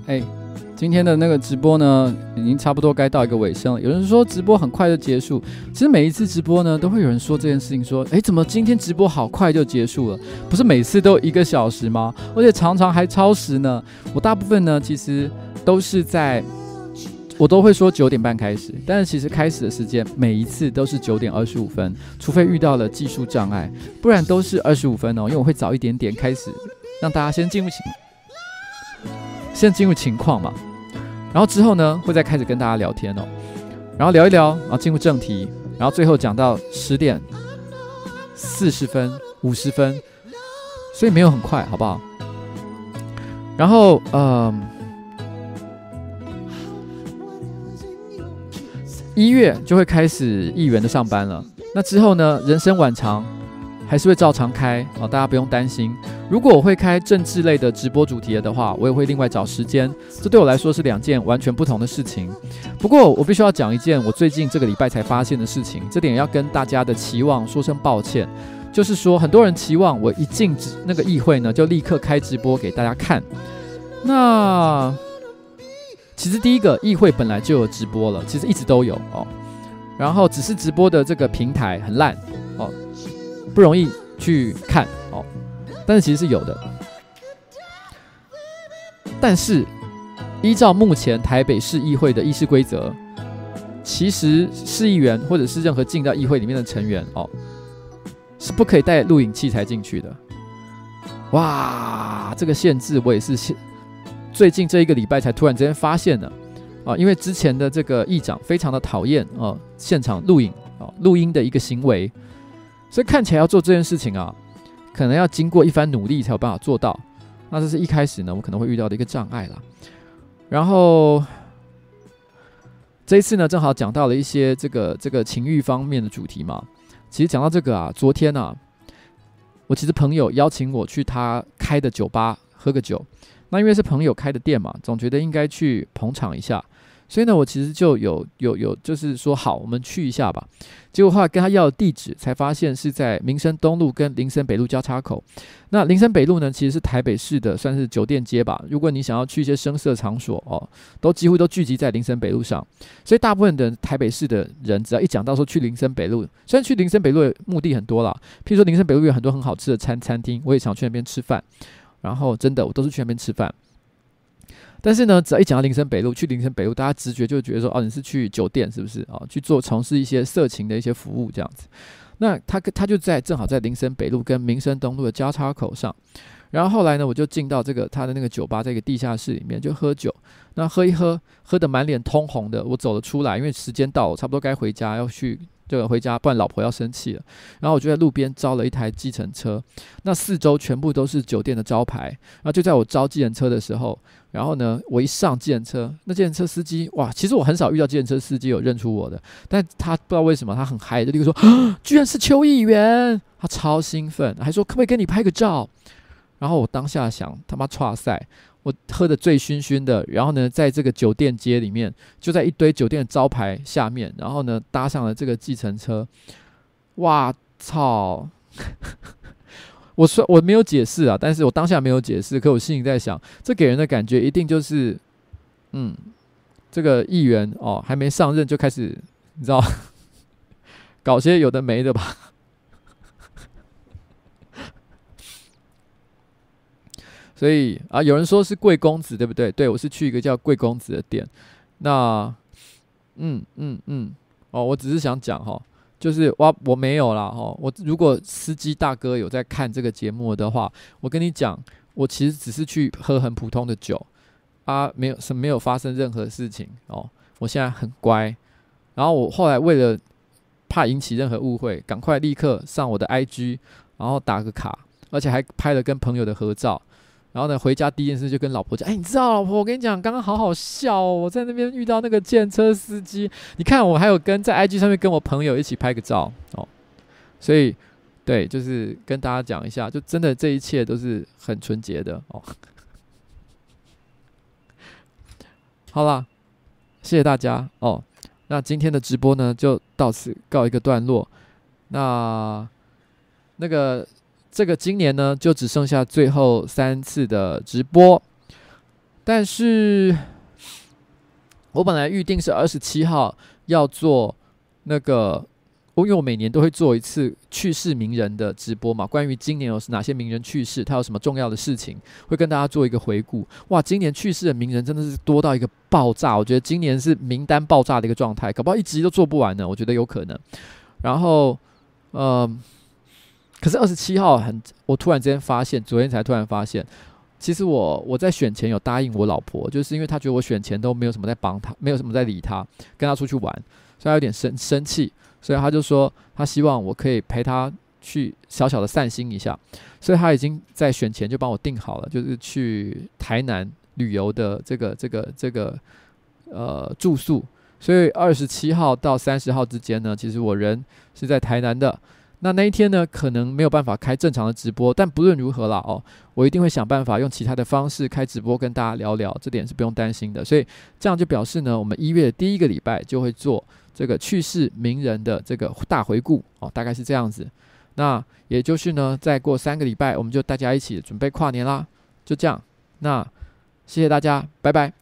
[0.08, 0.22] 哎，
[0.74, 3.80] 今天的那个直播呢，已经差不多该到一个尾声了。
[3.80, 5.38] 有人说直播很快就结束，
[5.70, 10.18] 其实每一次直播呢，都会有人说这件事情，说，哎，怎么今天直播好快就结束了？
[10.48, 12.14] 不是每次都一个小时吗？
[12.34, 13.82] 而且常常还超时呢。
[14.14, 15.30] 我大部分呢，其实
[15.62, 16.42] 都是在。
[17.36, 23.70] 我都会说九点半开始，但是其实开始的时间每一次都是九点二十五分，除非遇到了技术障碍，
[24.02, 25.24] 不然都是二十五分哦。
[25.24, 26.50] 因为我会早一点点开始，
[27.00, 27.68] 让大家先进入，
[29.58, 30.54] 先进入情况嘛。
[31.32, 33.22] 然后之后呢，会再开始跟大家聊天哦，
[33.98, 37.20] 然后聊一聊，然后进入正题，然后最后讲到十点
[38.36, 40.00] 四十分、五十分，
[40.94, 42.00] 所以没有很快，好不好？
[43.56, 44.62] 然后，嗯、
[49.16, 51.44] 一月就会开始议员的上班了。
[51.74, 52.40] 那之后呢？
[52.46, 53.24] 人生晚长
[53.88, 55.96] 还是会照常开哦，大家不用担心。
[56.28, 59.92] 如果我会开政治类的直播主题的话，我也会另外找时间。
[60.22, 62.30] 这对我来说是两件完全不同的事情。
[62.78, 68.28] 不过我必须要讲一件我最近这个礼拜才发现的事情，这点要跟大家的期望说声抱歉。
[68.70, 70.54] 就是说，很多人期望我一进
[70.84, 73.22] 那个议会呢，就立刻开直播给大家看。
[74.04, 74.94] 那。
[76.14, 79.24] 其实第一个议会本来就有直播了，其实一直都有哦，
[79.96, 82.12] 然后只是直播的这个平台很烂
[82.56, 82.68] 哦，
[83.58, 83.90] 不容易
[84.20, 85.24] 去看哦，
[85.84, 86.56] 但是其实是有的。
[89.20, 89.66] 但是
[90.42, 92.94] 依照目前台北市议会的议事规则，
[93.82, 97.28] 其实市议员或者是任何进到议会里面的成员哦，
[98.38, 100.16] 是不可以带录影器材进去的。
[101.32, 103.56] 哇，这个限制我也是限。
[104.32, 106.32] 最近这一个礼拜才突然之间发现的，
[106.84, 112.08] 啊，因为之前的这个议长非常的讨厌啊现场录影啊录音的一个行为，
[112.90, 114.34] 所以看起来要做这件事情啊，
[114.92, 116.98] 可能要经过一番努力才有办法做到。
[117.50, 119.62] 那这是一开始呢，我可能会遇到的一个障碍了。
[120.48, 121.24] 然后
[123.06, 126.62] 这一次呢，正好讲到了一些这个这个情欲方面的主题嘛。
[127.10, 128.54] 其实讲到这个啊，昨天啊，
[129.66, 133.04] 我其实朋友邀请我去他开的酒吧喝个酒。
[133.50, 136.62] 那因为是朋友开的店嘛，总觉得应该去捧场一下，
[137.08, 140.46] 所以呢，我其实就有有有，就是说好，我们去一下吧。
[140.92, 145.22] 结果后来跟他要地址，才发现是在民生东路跟林森北路交叉口。
[145.70, 148.62] 那林森北路呢，其实是台北市的算是酒店街吧。
[148.68, 150.68] 如果你想要去一些声色场所哦，
[151.00, 152.66] 都几乎都聚集在林森北路上。
[153.04, 158.14] 所以大部分的台北市的人，只要一讲到说去林森北路，虽然去林森北路的目的很多啦，
[158.44, 161.42] 譬如说林森北路有很多很好吃的餐餐厅，我也想去那边吃饭。
[162.00, 163.52] 然后真的，我都是去那边吃饭。
[164.80, 169.04] 但是呢，只要一讲到林森北路，去林森北路，大家直觉就觉得说，哦，你是去酒店是不是？
[169.08, 171.66] 哦，去做从事一些色情的一些服务这样子。
[172.18, 175.94] 那他他就在正好在林森北路跟民生东路的交叉口上。
[176.50, 180.14] 然后后来呢，我就进到这个他的那个酒吧，在一个地下室里面就喝酒。
[180.54, 185.38] 那喝一喝，喝得满脸通红的，我走了出来，因为时间到了，差不多该回家要去。
[185.68, 187.22] 就回家，不然老婆要生气了。
[187.60, 189.62] 然后我就在路边招了一台计程车，
[190.02, 192.08] 那四周全部都是酒店的招牌。
[192.08, 193.98] 然后就在我招计程车的时候，
[194.30, 201.34] 然后呢，我一上计程车，那计程车司机哇，其实我很少遇到计程车司机有认出我的，但他不知道为什么他很嗨，就立刻说，
[201.84, 205.68] 居然是邱议员，他超兴奋，还说可不可以跟你拍个照？
[206.38, 208.26] 然后我当下想，他妈剉赛。
[208.68, 211.90] 我喝的醉醺醺的，然后呢，在这个酒店街里面，
[212.20, 216.06] 就在一堆酒店的招牌下面，然后呢，搭上了这个计程车。
[216.96, 218.28] 哇操！
[219.96, 224.98] 我说我没有解释啊，但是我当下没有解释，可我心里在想，这给人的感觉一定就是，
[225.72, 225.96] 嗯，
[226.70, 228.98] 这个议员哦，还没上任就开始，
[229.36, 229.64] 你知道，
[231.02, 232.16] 搞些有的没的吧。
[237.38, 239.52] 所以啊，有人说是贵公子，对不对？
[239.52, 241.24] 对，我是去一个叫贵公子的店。
[241.78, 242.34] 那，
[243.14, 244.10] 嗯嗯嗯，
[244.50, 245.62] 哦，我只是想讲哈，
[246.00, 247.56] 就是我我没有啦哈。
[247.60, 251.56] 我如果司机大哥有在看这个节目的话，我跟你讲，
[251.94, 254.04] 我其实只是去喝很普通的酒
[254.64, 257.08] 啊，没有是没有发生任何事情哦。
[257.38, 258.34] 我现在很乖。
[258.96, 259.96] 然后我后来为了
[260.68, 263.60] 怕引起任何误会，赶快立刻上我的 IG，
[263.96, 264.76] 然后打个卡，
[265.10, 266.82] 而且还拍了跟朋友的合照。
[267.32, 271.14] 然后呢，回家第一件事就跟老婆讲：“哎，你知道，老婆，我跟你讲，刚刚好好笑哦！
[271.14, 276.66] 我在那边遇到那个见车司机，你看我还有跟在 IG 上面跟我朋友一起拍个照哦。
[277.38, 277.76] 所以，
[278.24, 282.42] 对，就是跟大家讲一下，就真的这一切都是很纯洁的哦。
[285.92, 286.24] 好啦，
[287.02, 288.02] 谢谢大家哦。
[288.48, 291.28] 那今天的直播呢，就到此告一个段落。
[291.88, 292.66] 那
[293.56, 294.06] 那个。
[294.50, 298.20] 这个今年呢，就只剩下最后三次的直播。
[299.24, 300.16] 但是
[301.72, 304.34] 我本来预定是二十七号要做
[304.84, 305.44] 那个。
[305.98, 311.98] 因为我每年都会做一次去世名人的直播嘛，关于今年有哪些名人去世，他有什么重要的事情，
[312.28, 313.44] 会跟大家做一个回顾。
[313.70, 319.68] 哇，今年去世的名人真的是多到一个爆炸，我觉得今年是名单爆炸的一个状态，搞不好一集都做不完呢。
[319.68, 320.38] 我觉得有可能。
[321.02, 321.58] 然后，
[322.12, 322.48] 呃，
[323.60, 326.84] 可是二十七号很，我突然之间发现，昨天才突然发现，
[327.38, 332.66] 其实我我在选前有答应我老婆，就是因为她觉得我选前都没有什么在帮她，没有什么在理她，
[332.96, 333.52] 跟她出去玩，
[333.98, 335.12] 所以她有点生生气。
[335.40, 339.56] 所以他就说，他希望我可以陪他去小小的散心一下，
[340.00, 345.78] 所以他已经在选前就帮我订好了，就是去台南旅游的这个这个这个
[346.50, 347.44] 呃住宿。
[347.78, 351.96] 所以二十七号到三十号之间呢，其实我人是在台南的。
[352.40, 356.02] 那那一天呢，可能没有办法开正常的直播，但不论如何啦，哦，
[356.34, 360.44] 我一定会想办法用其他的方式开直播跟大家聊聊，这点是不用担心的。
[360.44, 360.66] 所以
[361.00, 363.64] 这样就表示呢，我们一月的第一个礼拜就会做。
[363.94, 367.44] 这个去世名人的这个大回顾哦，大概是这样子。
[367.96, 371.84] 那也就是呢，再过三个礼拜，我们就大家一起准备跨年啦。
[372.24, 372.62] 就这样，
[373.00, 373.26] 那
[373.86, 374.92] 谢谢大家，拜拜。